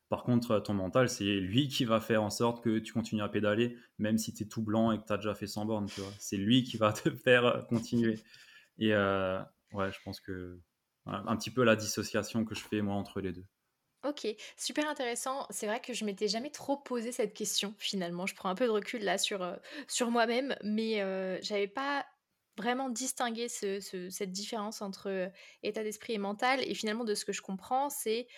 [0.09, 3.29] Par contre, ton mental, c'est lui qui va faire en sorte que tu continues à
[3.29, 5.89] pédaler, même si tu es tout blanc et que tu as déjà fait 100 bornes.
[6.19, 8.19] C'est lui qui va te faire continuer.
[8.79, 9.39] Et euh,
[9.73, 10.61] ouais, je pense que
[11.07, 13.47] un petit peu la dissociation que je fais moi entre les deux.
[14.05, 15.47] OK, super intéressant.
[15.51, 18.27] C'est vrai que je m'étais jamais trop posé cette question finalement.
[18.27, 19.57] Je prends un peu de recul là sur, euh,
[19.89, 22.07] sur moi-même, mais euh, j'avais pas
[22.57, 25.29] vraiment distingué cette différence entre euh,
[25.65, 26.61] état d'esprit et mental.
[26.63, 28.29] Et finalement, de ce que je comprends, c'est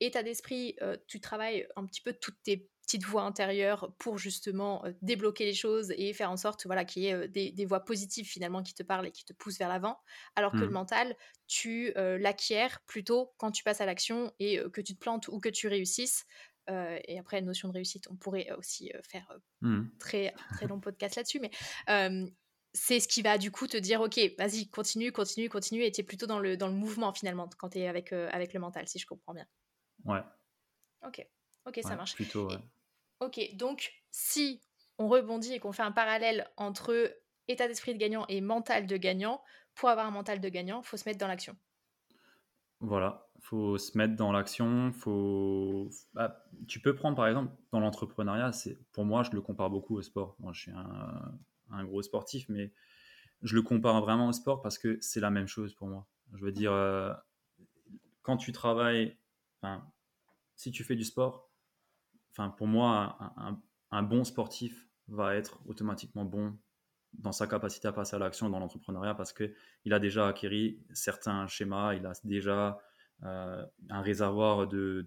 [0.00, 4.92] état d'esprit, tu travailles un petit peu toutes tes petite voix intérieure pour justement euh,
[5.02, 8.26] débloquer les choses et faire en sorte voilà, qu'il y ait euh, des, voix positives
[8.26, 9.98] finalement qui te parlent et qui te poussent vers l'avant.
[10.36, 10.72] Alors que le mmh.
[10.72, 15.28] mental, tu euh, l'acquiers plutôt quand tu passes à l'action et que tu te plantes
[15.28, 16.24] ou que tu réussisses.
[16.68, 19.28] et après, notion de réussite, on pourrait aussi faire
[19.60, 19.82] mmh.
[19.98, 21.50] très, très long podcast là-dessus, mais
[22.72, 26.02] c'est ce qui va du coup te dire ok vas-y continue continue continue et tu
[26.02, 28.86] es plutôt dans le, dans le mouvement finalement quand tu es avec, avec le mental
[28.86, 29.46] si je comprends bien
[30.04, 30.22] ouais
[31.06, 31.26] ok
[31.66, 32.48] ok ça marche plutôt
[33.20, 34.60] Ok, donc si
[34.98, 37.16] on rebondit et qu'on fait un parallèle entre
[37.48, 39.42] état d'esprit de gagnant et mental de gagnant,
[39.74, 41.56] pour avoir un mental de gagnant, faut se mettre dans l'action.
[42.80, 44.92] Voilà, faut se mettre dans l'action.
[44.92, 48.52] Faut, bah, tu peux prendre par exemple dans l'entrepreneuriat.
[48.52, 50.36] C'est pour moi, je le compare beaucoup au sport.
[50.38, 52.72] Moi, je suis un, gros sportif, mais
[53.42, 56.06] je le compare vraiment au sport parce que c'est la même chose pour moi.
[56.34, 57.12] Je veux dire, euh,
[58.22, 59.17] quand tu travailles,
[60.54, 61.50] si tu fais du sport,
[62.30, 63.18] enfin pour moi,
[63.90, 66.58] un bon sportif va être automatiquement bon
[67.14, 71.46] dans sa capacité à passer à l'action dans l'entrepreneuriat parce qu'il a déjà acquis certains
[71.46, 72.78] schémas, il a déjà
[73.24, 75.04] euh, un réservoir de,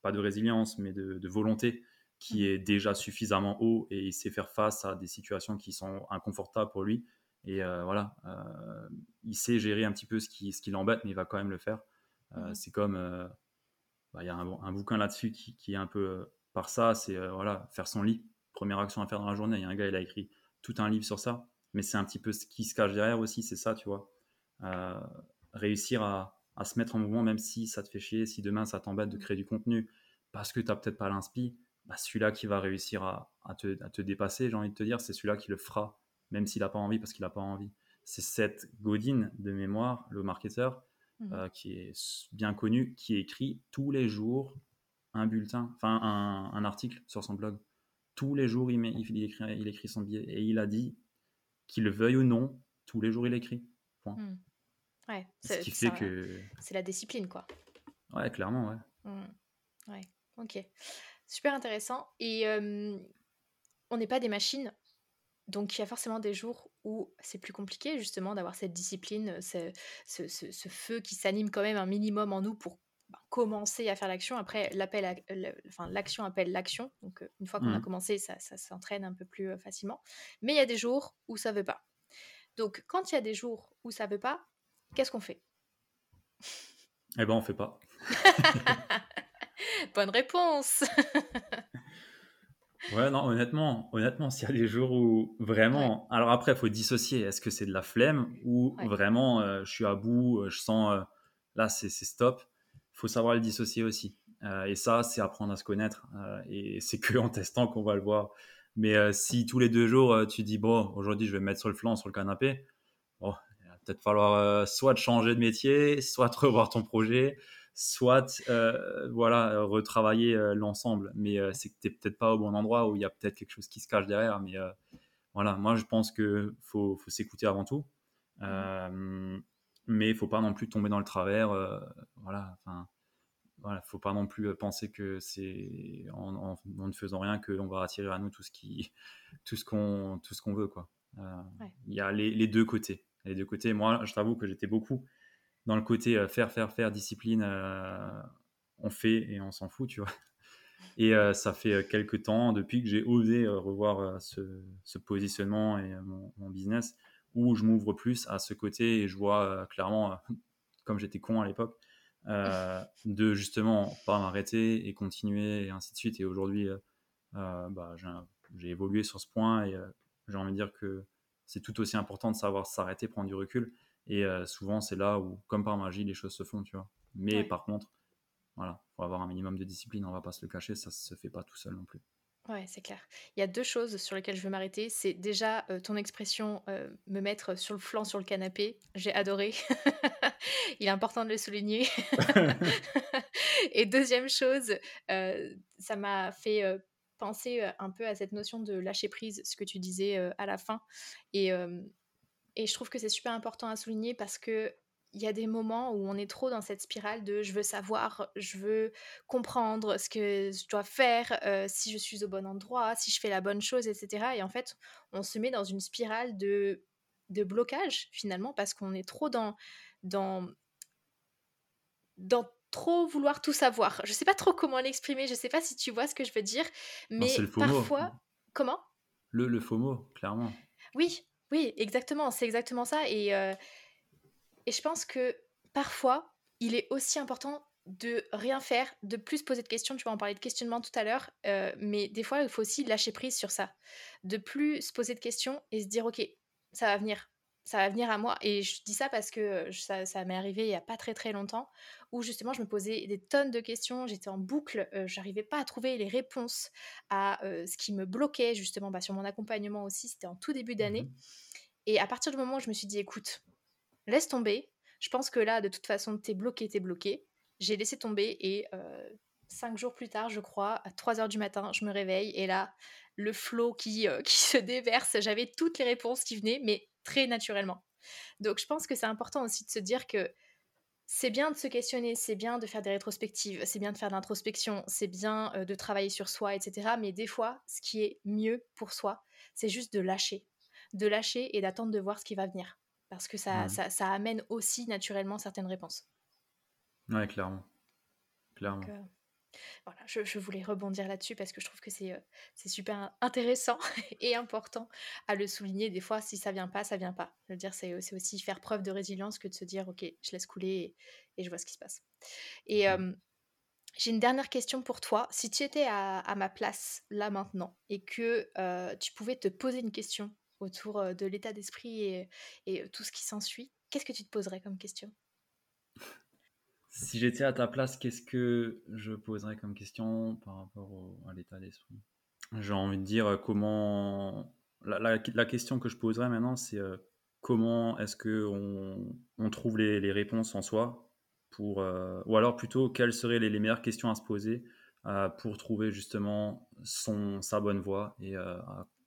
[0.00, 1.82] pas de résilience, mais de, volonté
[2.18, 6.06] qui est déjà suffisamment haut et il sait faire face à des situations qui sont
[6.10, 7.04] inconfortables pour lui.
[7.44, 8.88] Et euh, voilà, euh,
[9.24, 11.38] il sait gérer un petit peu ce qui, ce qui l'embête, mais il va quand
[11.38, 11.80] même le faire.
[12.34, 12.54] Mmh.
[12.54, 12.94] C'est comme,
[14.12, 17.68] bah, il y a un, bouquin là-dessus qui, est un peu par ça, c'est voilà,
[17.72, 18.24] faire son lit.
[18.52, 19.58] Première action à faire dans la journée.
[19.58, 21.96] Il y a un gars, il a écrit tout un livre sur ça, mais c'est
[21.96, 24.10] un petit peu ce qui se cache derrière aussi, c'est ça, tu vois.
[24.62, 25.00] Euh,
[25.52, 28.78] réussir à, se mettre en mouvement, même si ça te fait chier, si demain ça
[28.78, 29.90] t'embête de créer du contenu
[30.30, 34.48] parce que tu n'as peut-être pas l'inspi, bah celui-là qui va réussir à, te, dépasser,
[34.48, 36.98] j'ai envie de te dire, c'est celui-là qui le fera, même s'il n'a pas envie,
[36.98, 37.72] parce qu'il n'a pas envie.
[38.04, 40.84] C'est Seth Godin de mémoire, le marketeur,
[41.20, 41.32] mmh.
[41.32, 44.54] euh, qui est bien connu, qui écrit tous les jours
[45.14, 46.00] un bulletin, enfin
[46.54, 47.58] un article sur son blog
[48.14, 50.22] tous les jours, il, met, il, écrit, il écrit son billet.
[50.22, 50.96] Et il a dit
[51.66, 53.64] qu'il le veuille ou non, tous les jours, il écrit.
[54.02, 54.14] Point.
[54.14, 54.38] Hmm.
[55.08, 56.40] Ouais, Ce qui fait que.
[56.60, 57.46] C'est la discipline, quoi.
[58.12, 58.76] Ouais, clairement, ouais.
[59.04, 59.92] Hmm.
[59.92, 60.00] Ouais,
[60.36, 60.64] ok.
[61.26, 62.06] Super intéressant.
[62.20, 62.46] Et
[63.90, 64.72] on n'est pas des machines.
[65.48, 69.40] Donc, il y a forcément des jours où c'est plus compliqué, justement, d'avoir cette discipline,
[69.40, 69.72] ce,
[70.06, 72.78] ce, ce feu qui s'anime quand même un minimum en nous pour
[73.12, 74.36] bah, commencer à faire l'action.
[74.36, 75.22] Après, l'appel,
[75.68, 76.90] enfin, l'action appelle l'action.
[77.02, 77.82] Donc, euh, une fois qu'on a mmh.
[77.82, 80.00] commencé, ça, ça s'entraîne un peu plus euh, facilement.
[80.40, 81.84] Mais il y a des jours où ça veut pas.
[82.56, 84.46] Donc, quand il y a des jours où ça veut pas,
[84.94, 85.42] qu'est-ce qu'on fait?
[87.18, 87.78] Eh ben, on fait pas.
[89.94, 90.84] Bonne réponse.
[92.94, 96.08] ouais, non, honnêtement, honnêtement, s'il y a des jours où vraiment.
[96.10, 97.20] Alors après, il faut dissocier.
[97.20, 101.04] Est-ce que c'est de la flemme ou vraiment euh, je suis à bout, je sens
[101.54, 102.42] là, c'est stop
[103.02, 104.16] faut savoir le dissocier aussi.
[104.44, 106.06] Euh, et ça, c'est apprendre à se connaître.
[106.16, 108.30] Euh, et c'est que en testant qu'on va le voir.
[108.76, 111.60] Mais euh, si tous les deux jours, tu dis, bon, aujourd'hui, je vais me mettre
[111.60, 112.66] sur le flanc, sur le canapé,
[113.20, 117.36] bon, il va peut-être falloir soit de changer de métier, soit de revoir ton projet,
[117.74, 118.42] soit
[119.10, 121.12] voilà, retravailler l'ensemble.
[121.14, 123.50] Mais c'est que tu peut-être pas au bon endroit, où il y a peut-être quelque
[123.50, 124.40] chose qui se cache derrière.
[124.40, 124.54] Mais
[125.34, 127.84] voilà, moi, je pense qu'il faut, faut s'écouter avant tout
[129.86, 131.50] mais il faut pas non plus tomber dans le travers.
[131.50, 131.80] Euh,
[132.16, 132.88] voilà, enfin,
[133.58, 138.12] voilà, faut pas non plus penser que c'est en, ne faisant rien qu'on va attirer
[138.12, 138.92] à nous tout ce qui,
[139.44, 140.88] tout ce qu'on, tout ce qu'on veut, quoi.
[141.18, 141.42] Euh,
[141.86, 143.04] il y a les, deux côtés.
[143.24, 143.72] Les deux côtés.
[143.72, 145.04] Moi, je t'avoue que j'étais beaucoup
[145.66, 147.42] dans le côté euh, faire, faire, faire, discipline.
[148.78, 150.10] on fait et on s'en fout, tu vois.
[150.98, 155.96] Et ça fait quelques temps depuis que j'ai osé revoir ce, positionnement et
[156.36, 156.96] mon business
[157.34, 160.16] où je m'ouvre plus à ce côté et je vois euh, clairement, euh,
[160.84, 161.78] comme j'étais con à l'époque,
[162.26, 166.20] euh, de justement pas m'arrêter et continuer et ainsi de suite.
[166.20, 166.68] Et aujourd'hui,
[167.32, 167.96] bah,
[168.56, 169.76] j'ai évolué sur ce point et
[170.28, 171.04] j'ai envie de dire que
[171.46, 173.72] c'est tout aussi important de savoir s'arrêter, prendre du recul.
[174.08, 176.88] Et souvent, c'est là où, comme par magie, les choses se font, tu vois.
[177.14, 177.90] Mais par contre,
[178.56, 181.14] voilà, faut avoir un minimum de discipline, on va pas se le cacher, ça se
[181.14, 182.00] fait pas tout seul non plus.
[182.48, 183.00] Ouais, c'est clair.
[183.36, 184.88] Il y a deux choses sur lesquelles je veux m'arrêter.
[184.88, 188.78] C'est déjà euh, ton expression euh, me mettre sur le flanc sur le canapé.
[188.96, 189.54] J'ai adoré.
[190.80, 191.86] Il est important de le souligner.
[193.72, 194.74] Et deuxième chose,
[195.12, 196.64] euh, ça m'a fait
[197.18, 200.58] penser un peu à cette notion de lâcher prise, ce que tu disais à la
[200.58, 200.80] fin.
[201.32, 201.52] Et,
[202.56, 204.74] et je trouve que c'est super important à souligner parce que
[205.14, 207.62] il y a des moments où on est trop dans cette spirale de je veux
[207.62, 208.92] savoir, je veux
[209.26, 213.20] comprendre ce que je dois faire, euh, si je suis au bon endroit, si je
[213.20, 214.36] fais la bonne chose, etc.
[214.36, 214.74] Et en fait,
[215.12, 216.82] on se met dans une spirale de,
[217.28, 219.54] de blocage finalement parce qu'on est trop dans,
[220.02, 220.48] dans,
[222.16, 224.00] dans trop vouloir tout savoir.
[224.04, 226.32] Je sais pas trop comment l'exprimer, je sais pas si tu vois ce que je
[226.34, 226.64] veux dire,
[227.10, 228.12] mais parfois...
[228.54, 228.78] Comment?
[229.30, 230.52] Le, le FOMO, clairement.
[230.94, 233.08] Oui, oui, exactement, c'est exactement ça.
[233.08, 233.54] Et, euh,
[234.64, 235.36] et je pense que
[235.74, 239.94] parfois, il est aussi important de rien faire, de plus poser de questions.
[239.96, 242.62] Tu vas en parler de questionnement tout à l'heure, euh, mais des fois, il faut
[242.62, 243.70] aussi lâcher prise sur ça.
[244.24, 246.26] De plus se poser de questions et se dire, OK,
[246.72, 247.31] ça va venir.
[247.64, 248.36] Ça va venir à moi.
[248.40, 251.14] Et je dis ça parce que ça, ça m'est arrivé il n'y a pas très
[251.14, 251.70] très longtemps,
[252.10, 254.06] où justement, je me posais des tonnes de questions.
[254.06, 254.88] J'étais en boucle.
[254.94, 256.70] Euh, j'arrivais pas à trouver les réponses
[257.10, 260.08] à euh, ce qui me bloquait, justement, bah, sur mon accompagnement aussi.
[260.08, 261.02] C'était en tout début d'année.
[261.02, 261.14] Mmh
[261.86, 263.42] Et à partir du moment où je me suis dit, écoute,
[264.06, 264.68] laisse tomber,
[265.00, 267.24] je pense que là, de toute façon, t'es bloqué, t'es bloqué.
[267.60, 269.08] J'ai laissé tomber et euh,
[269.48, 272.46] cinq jours plus tard, je crois, à 3 heures du matin, je me réveille et
[272.46, 272.72] là,
[273.16, 277.26] le flot qui, euh, qui se déverse, j'avais toutes les réponses qui venaient, mais très
[277.26, 277.84] naturellement.
[278.40, 280.32] Donc je pense que c'est important aussi de se dire que
[281.06, 284.08] c'est bien de se questionner, c'est bien de faire des rétrospectives, c'est bien de faire
[284.08, 286.94] de l'introspection, c'est bien euh, de travailler sur soi, etc.
[286.98, 290.46] Mais des fois, ce qui est mieux pour soi, c'est juste de lâcher.
[290.94, 292.78] De lâcher et d'attendre de voir ce qui va venir.
[293.10, 296.08] Parce que ça, ça, ça, amène aussi naturellement certaines réponses.
[297.10, 297.62] Ouais, clairement.
[298.54, 298.86] Clairement.
[298.88, 299.02] Euh,
[299.84, 302.20] voilà, je, voulais rebondir là-dessus parce que je trouve que c'est
[302.54, 303.78] c'est super intéressant
[304.20, 304.88] et important
[305.28, 305.90] à le souligner.
[305.90, 307.34] Des fois, si ça vient pas, ça vient pas.
[307.48, 310.32] Je veux dire, c'est aussi faire preuve de résilience que de se dire, ok, je
[310.32, 310.94] laisse couler
[311.36, 312.02] et, je vois ce qui se passe.
[312.66, 313.16] Et mmh.
[313.96, 315.28] j'ai une dernière question pour toi.
[315.30, 318.48] Si tu étais à, ma place là maintenant et que
[318.96, 322.28] tu pouvais te poser une question autour de l'état d'esprit et,
[322.66, 325.12] et tout ce qui s'ensuit, qu'est-ce que tu te poserais comme question?
[326.92, 331.58] Si j'étais à ta place, qu'est-ce que je poserais comme question par rapport à l'état
[331.58, 331.96] d'esprit?
[332.58, 334.54] J'ai envie de dire euh, comment.
[334.84, 336.96] La, question que je poserais maintenant, c'est euh,
[337.40, 341.08] comment est-ce qu'on on trouve les, réponses en soi
[341.50, 344.64] pour, euh, Ou alors plutôt, quelles seraient les, meilleures questions à se poser
[345.38, 348.34] pour trouver justement son, sa bonne voie et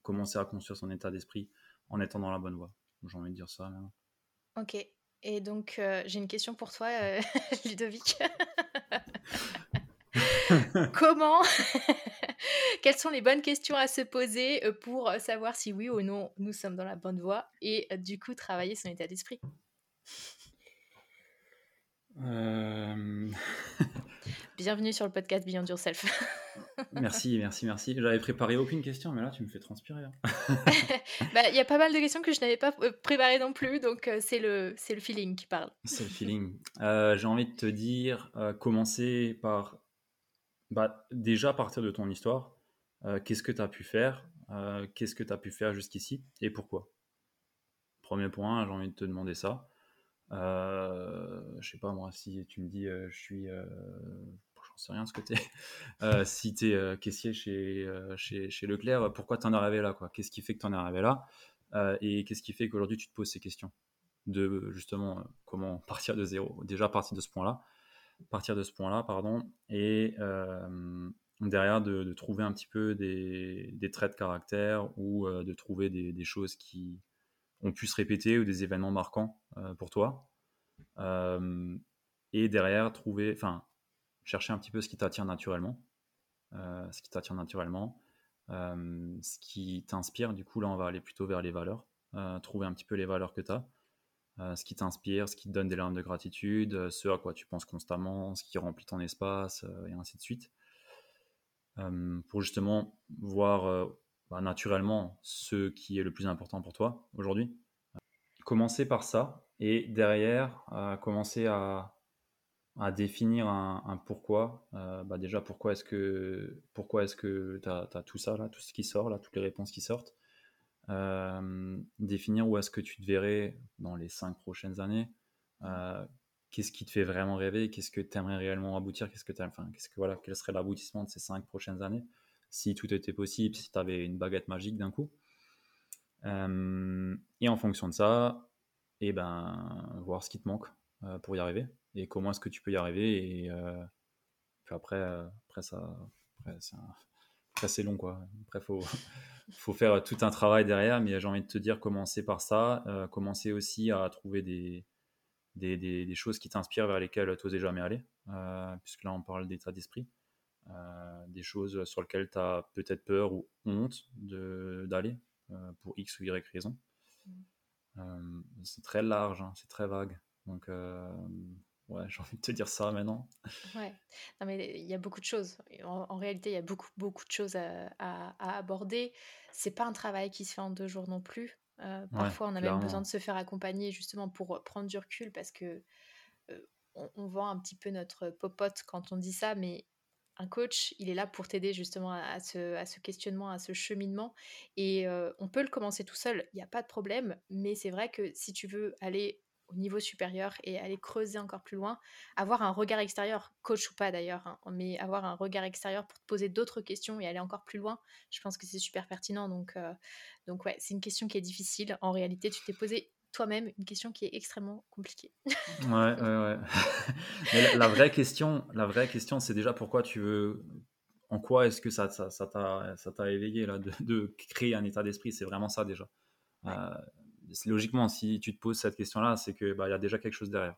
[0.02, 1.50] commencer à construire son état d'esprit
[1.90, 2.72] en étant dans la bonne voie?
[3.08, 3.94] J'ai envie de dire ça maintenant.
[4.58, 4.78] Ok,
[5.28, 7.20] et donc, euh, j'ai une question pour toi, euh,
[7.66, 8.18] Ludovic.
[10.94, 11.42] Comment
[12.84, 16.32] Quelles sont les bonnes questions à se poser euh, pour savoir si oui ou non
[16.38, 19.42] nous sommes dans la bonne voie et du coup travailler son état d'esprit?
[24.58, 26.06] Bienvenue sur le podcast Beyond Yourself.
[26.94, 27.96] Merci, merci, merci.
[27.98, 30.04] J'avais préparé aucune question, mais là, tu me fais transpirer.
[30.04, 30.12] Hein.
[31.34, 33.54] Bah, il y a pas mal de questions que je n'avais pas euh, préparées non
[33.54, 35.70] plus, donc euh, c'est le, le feeling qui parle.
[35.84, 36.58] C'est le feeling.
[36.82, 39.78] Euh, j'ai envie de te dire, commencer par
[40.72, 42.56] bah, déjà partir de ton histoire.
[43.24, 44.28] Qu'est-ce que tu as pu faire
[44.96, 46.92] Qu'est-ce que tu as pu faire jusqu'ici et pourquoi?
[48.02, 49.70] Premier point, j'ai envie de te demander ça.
[50.32, 53.48] Je sais pas moi, si tu me dis je suis
[54.76, 56.26] j'en sais rien ce que es.
[56.26, 60.10] si tu es caissier chez, chez, chez, Leclerc, pourquoi tu en es arrivé là quoi?
[60.10, 61.26] Qu'est-ce qui fait que tu en es arrivé là?
[62.02, 63.72] Et qu'est-ce qui fait qu'aujourd'hui tu te poses ces questions?
[64.28, 67.62] De justement comment partir de zéro Déjà partir de ce point-là,
[68.30, 70.16] partir de ce point-là, pardon, et
[71.42, 76.12] derrière de, trouver un petit peu des, des traits de caractère ou de trouver des,
[76.12, 77.00] des, choses qui
[77.62, 79.40] ont pu se répéter ou des événements marquants
[79.78, 80.28] pour toi.
[82.34, 83.64] et derrière trouver, enfin,
[84.26, 85.80] chercher un petit peu ce qui t'attire naturellement,
[86.54, 88.02] euh, ce qui t'attire naturellement,
[88.50, 90.34] euh, ce qui t'inspire.
[90.34, 91.86] Du coup, là, on va aller plutôt vers les valeurs,
[92.16, 93.66] euh, trouver un petit peu les valeurs que tu as.
[94.56, 97.46] ce qui t'inspire, ce qui te donne des larmes de gratitude, ce à quoi tu
[97.46, 100.52] penses constamment, ce qui remplit ton espace, et ainsi de suite.
[102.28, 103.88] pour justement voir
[104.30, 107.56] bah, naturellement ce qui est le plus important pour toi aujourd'hui.
[108.44, 110.66] Commencer par ça et derrière,
[111.02, 111.95] commencer à,
[112.78, 114.68] à définir un, pourquoi.
[114.74, 118.60] Euh, bah déjà, pourquoi est-ce que pourquoi est-ce que tu as, tout ça, là, tout
[118.60, 120.14] ce qui sort, là, toutes les réponses qui sortent.
[120.90, 125.10] Euh, définir où est-ce que tu te verrais dans les cinq prochaines années.
[125.64, 126.06] Euh,
[126.52, 127.70] qu'est-ce qui te fait vraiment rêver?
[127.70, 129.10] Qu'est-ce que tu aimerais réellement aboutir?
[129.10, 132.06] Qu'est-ce que que voilà, quel serait l'aboutissement de ces cinq prochaines années?
[132.50, 135.10] Si tout était possible, si tu avais une baguette magique d'un coup.
[136.26, 138.50] et en fonction de ça,
[139.02, 140.68] et eh ben, voir ce qui te manque
[141.24, 143.44] pour y arriver et comment est-ce que tu peux y arriver.
[143.44, 143.84] Et euh,
[144.66, 145.98] puis après, euh, après ça,
[147.56, 148.28] après, c'est long quoi.
[148.44, 148.82] Après, faut,
[149.58, 152.84] faut faire tout un travail derrière, mais j'ai envie de te dire, commencer par ça,
[152.88, 154.86] euh, commencer aussi à trouver des,
[155.56, 158.04] des, des, choses qui t'inspirent vers lesquelles tu n'osais jamais aller,
[158.84, 160.08] puisque là on parle d'état d'esprit,
[161.30, 165.18] des choses sur lesquelles tu as peut-être peur ou honte d'aller
[165.80, 166.78] pour X ou Y raison.
[167.96, 168.42] Mmh.
[168.64, 170.20] c'est très large, hein, c'est très vague.
[170.46, 170.70] Donc,
[171.88, 173.28] Ouais, j'ai envie de te dire ça maintenant.
[173.76, 173.94] Ouais,
[174.40, 175.58] non, mais il y a beaucoup de choses.
[175.84, 179.14] En, réalité, il y a beaucoup, beaucoup de choses à, à, aborder.
[179.52, 181.60] C'est pas un travail qui se fait en deux jours non plus.
[181.82, 185.32] Euh, parfois, on a même besoin de se faire accompagner justement pour prendre du recul
[185.32, 185.84] parce que
[186.52, 186.60] euh,
[187.16, 189.86] on, vend un petit peu notre popote quand on dit ça, mais
[190.38, 193.74] un coach, il est là pour t'aider justement à, ce, à, ce, questionnement, à ce
[193.74, 194.34] cheminement.
[194.78, 197.76] Et euh, on peut le commencer tout seul, il n'y a pas de problème, mais
[197.76, 201.78] c'est vrai que si tu veux aller au niveau supérieur et aller creuser encore plus
[201.78, 202.00] loin,
[202.36, 206.20] avoir un regard extérieur, coach ou pas d'ailleurs, hein, mais avoir un regard extérieur pour
[206.20, 208.00] te poser d'autres questions et aller encore plus loin,
[208.32, 209.50] je pense que c'est super pertinent.
[209.50, 209.94] Donc, euh,
[210.48, 211.98] donc ouais, c'est une question qui est difficile.
[212.02, 215.32] En réalité, tu t'es posé toi-même une question qui est extrêmement compliquée.
[215.46, 216.58] ouais, ouais, ouais.
[217.54, 220.64] mais la, vraie question, la vraie question, c'est déjà pourquoi tu veux.
[221.30, 225.04] En quoi est-ce que ça, ça, ça t'a éveillé là, de, de, créer un état
[225.04, 225.32] d'esprit?
[225.34, 226.08] C'est vraiment ça déjà.
[226.66, 226.90] Euh,
[227.66, 230.50] logiquement, si tu te poses cette question-là, c'est qu'il bah, y a déjà quelque chose
[230.50, 230.76] derrière.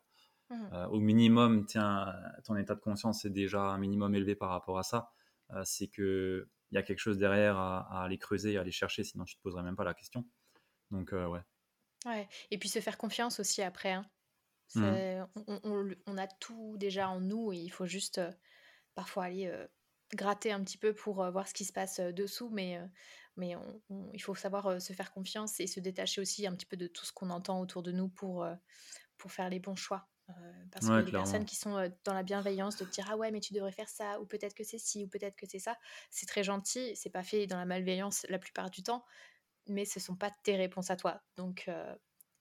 [0.49, 0.69] Mmh.
[0.73, 2.13] Euh, au minimum, tiens,
[2.45, 5.11] ton état de conscience est déjà un minimum élevé par rapport à ça.
[5.51, 9.25] Euh, c'est qu'il y a quelque chose derrière à, aller creuser, à aller chercher, sinon
[9.25, 10.25] tu ne te poserais même pas la question.
[10.91, 11.41] Donc, euh, ouais.
[12.05, 13.91] Ouais, et puis se faire confiance aussi après.
[13.91, 14.05] Hein.
[14.75, 15.25] Mmh.
[16.05, 18.21] On, a tout déjà en nous et il faut juste
[18.95, 19.51] parfois aller
[20.15, 22.79] gratter un petit peu pour voir ce qui se passe dessous, mais
[23.35, 23.55] mais
[24.13, 27.05] il faut savoir se faire confiance et se détacher aussi un petit peu de tout
[27.05, 28.47] ce qu'on entend autour de nous pour,
[29.17, 30.09] pour faire les bons choix.
[30.71, 33.39] parce que les personnes qui sont dans la bienveillance de te dire ah ouais mais
[33.39, 35.77] tu devrais faire ça ou peut-être que c'est ci ou peut-être que c'est ça
[36.09, 39.05] c'est très gentil c'est pas fait dans la malveillance la plupart du temps
[39.67, 41.21] mais ce sont pas tes réponses à toi.
[41.35, 41.69] Donc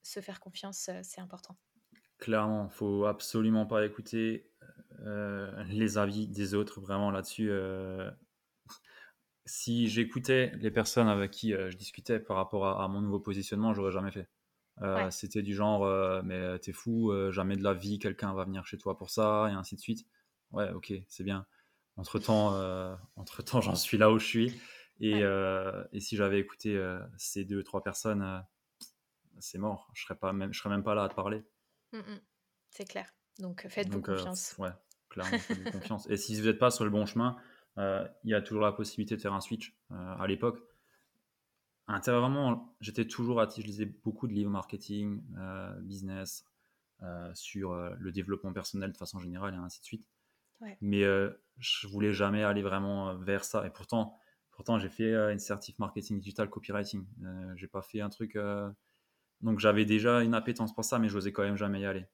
[0.03, 1.57] se faire confiance c'est important.
[2.19, 4.51] Clairement faut absolument pas écouter
[5.69, 7.51] les avis des autres vraiment là-dessus
[9.47, 13.73] si j'écoutais les personnes avec qui euh, je discutais par rapport à, mon nouveau positionnement,
[13.73, 14.29] j'aurais jamais fait.
[14.83, 18.67] Euh, c'était du genre, euh, mais t'es fou, jamais de la vie, quelqu'un va venir
[18.67, 20.07] chez toi pour ça, et ainsi de suite.
[20.51, 21.47] Ouais, ok, c'est bien.
[21.97, 22.55] Entre temps,
[23.15, 24.61] entre temps, j'en suis là où je suis.
[25.01, 26.79] Et, et si j'avais écouté
[27.17, 28.45] ces deux, trois personnes,
[29.39, 29.91] c'est mort.
[29.95, 31.43] Je serais pas même, je serais même pas là à te parler.
[31.93, 32.21] Mmh, mmh.
[32.71, 33.11] C'est clair.
[33.39, 34.57] Donc faites-vous confiance.
[34.59, 34.71] ouais,
[35.17, 36.09] clairement, faites-vous confiance.
[36.11, 37.37] Et si vous n'êtes pas sur le bon chemin,
[37.79, 39.75] euh, il y a toujours la possibilité de faire un switch.
[39.91, 40.59] Euh, à l'époque,
[41.89, 43.65] intérieurement, j'étais toujours actif.
[43.65, 46.45] Je lisais beaucoup de livres marketing, euh, business,
[47.35, 50.07] sur le développement personnel de façon générale et ainsi de suite.
[50.81, 51.03] Mais
[51.59, 53.67] je voulais jamais aller vraiment vers ça.
[53.67, 54.19] Et pourtant,
[54.51, 57.05] pourtant j'ai fait une certif marketing digital copywriting.
[57.57, 58.39] j'ai pas fait un truc.
[59.43, 62.07] Donc j'avais déjà une appétence pour ça, mais je n'osais quand même jamais y aller.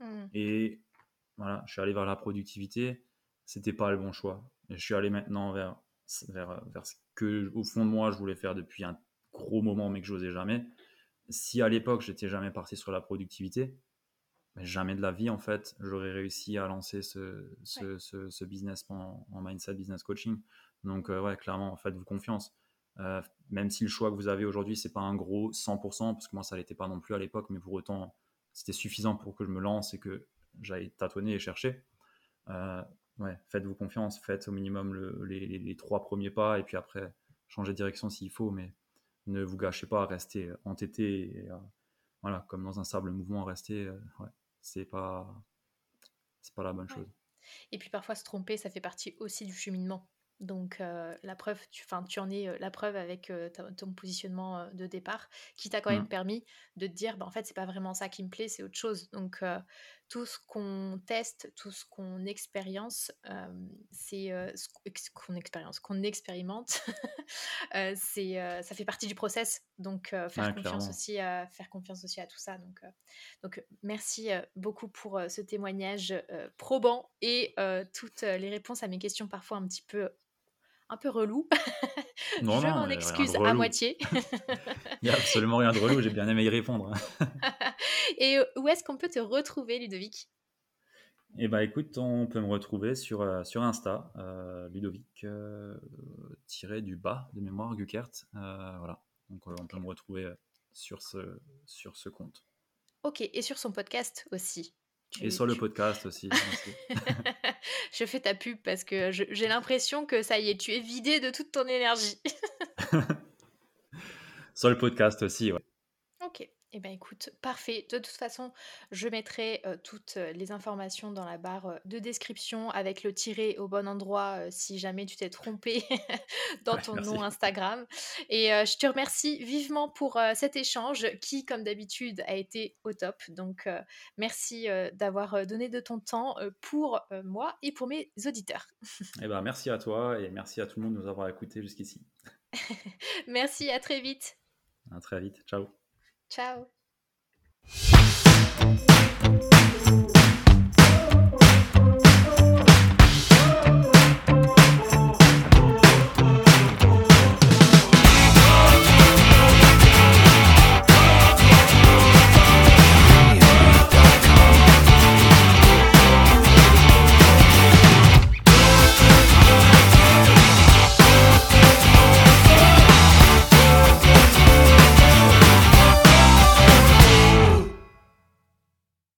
[0.00, 0.26] Mmh.
[0.32, 0.80] Et
[1.40, 3.04] voilà, je suis allé vers la productivité.
[3.44, 5.76] C'était pas le bon choix je suis allé maintenant vers,
[6.28, 8.98] vers, vers ce que, au fond de moi, je voulais faire depuis un
[9.32, 10.64] gros moment, mais que j'osais jamais.
[11.28, 13.78] Si à l'époque, j'étais jamais parti sur la productivité,
[14.56, 18.84] mais jamais de la vie, en fait, j'aurais réussi à lancer ce, ce, ce, business
[18.88, 20.40] en, mindset business coaching.
[20.82, 22.56] Donc, euh, ouais, clairement, faites-vous confiance.
[22.98, 26.28] Euh, même si le choix que vous avez aujourd'hui, c'est pas un gros 100%, parce
[26.28, 28.14] que moi, ça l'était pas non plus à l'époque, mais pour autant,
[28.52, 30.26] c'était suffisant pour que je me lance et que
[30.60, 31.84] j'aille tâtonner et chercher.
[32.48, 32.82] Euh,
[33.18, 37.12] ouais, faites-vous confiance, faites au minimum les, trois premiers pas et puis après,
[37.48, 38.74] changez de direction s'il faut, mais
[39.26, 41.36] ne vous gâchez pas à rester entêté.
[41.36, 41.48] Et,
[42.22, 44.28] voilà, comme dans un sable mouvement, rester, euh, ouais,
[44.60, 45.42] c'est pas,
[46.40, 47.08] c'est pas la bonne chose.
[47.72, 50.08] Et puis parfois se tromper, ça fait partie aussi du cheminement.
[50.40, 54.68] Donc euh, la preuve, tu, tu en es euh, la preuve avec euh, ton positionnement
[54.72, 56.08] de départ, qui t'a quand même mmh.
[56.08, 56.44] permis
[56.76, 58.76] de te dire, bah, en fait, c'est pas vraiment ça qui me plaît, c'est autre
[58.76, 59.10] chose.
[59.10, 59.44] Donc
[60.10, 63.12] tout ce qu'on teste, tout ce qu'on expérience,
[63.92, 66.84] c'est ce qu'on expérience, qu'on expérimente,
[67.94, 69.62] c'est ça fait partie du process.
[69.78, 72.58] Donc faire confiance aussi, à, faire confiance aussi à tout ça.
[72.58, 72.82] Donc
[73.42, 76.12] donc merci beaucoup pour ce témoignage
[76.58, 77.54] probant et
[77.94, 80.10] toutes les réponses à mes questions parfois un petit peu
[80.90, 81.48] un peu relou.
[82.42, 83.96] Non, je m'en excuse à moitié.
[85.02, 86.92] il n'y a absolument rien de relou, j'ai bien aimé y répondre.
[88.18, 90.28] Et où est-ce qu'on peut te retrouver, Ludovic?
[91.38, 95.76] Eh bien, écoute, on peut me retrouver sur, euh, sur Insta, euh, Ludovic, euh,
[96.46, 98.10] tiré du bas de mémoire, Gukert.
[98.32, 100.32] voilà, donc on peut me retrouver
[100.72, 102.44] sur ce, sur ce compte.
[103.04, 104.74] Ok, et sur son podcast aussi
[105.20, 106.30] et sur le podcast aussi.
[107.92, 111.20] je fais ta pub parce que j'ai l'impression que ça y est, tu es vidé
[111.20, 112.20] de toute ton énergie.
[114.54, 115.59] sur le podcast aussi, ouais.
[117.20, 117.86] Écoute, parfait.
[117.90, 118.52] De toute façon,
[118.92, 123.86] je mettrai toutes les informations dans la barre de description avec le tiré au bon
[123.86, 125.82] endroit si jamais tu t'es trompé
[126.64, 127.86] dans ton nom Instagram.
[128.30, 133.16] Et je te remercie vivement pour cet échange qui, comme d'habitude, a été au top.
[133.28, 133.68] Donc
[134.16, 138.66] merci d'avoir donné de ton temps pour moi et pour mes auditeurs.
[139.22, 141.60] eh ben, merci à toi et merci à tout le monde de nous avoir écoutés
[141.60, 142.00] jusqu'ici.
[143.28, 144.38] merci, à très vite.
[144.90, 145.42] À très vite.
[145.46, 145.68] Ciao.
[146.30, 146.79] Ciao.
[149.90, 150.19] Thank you.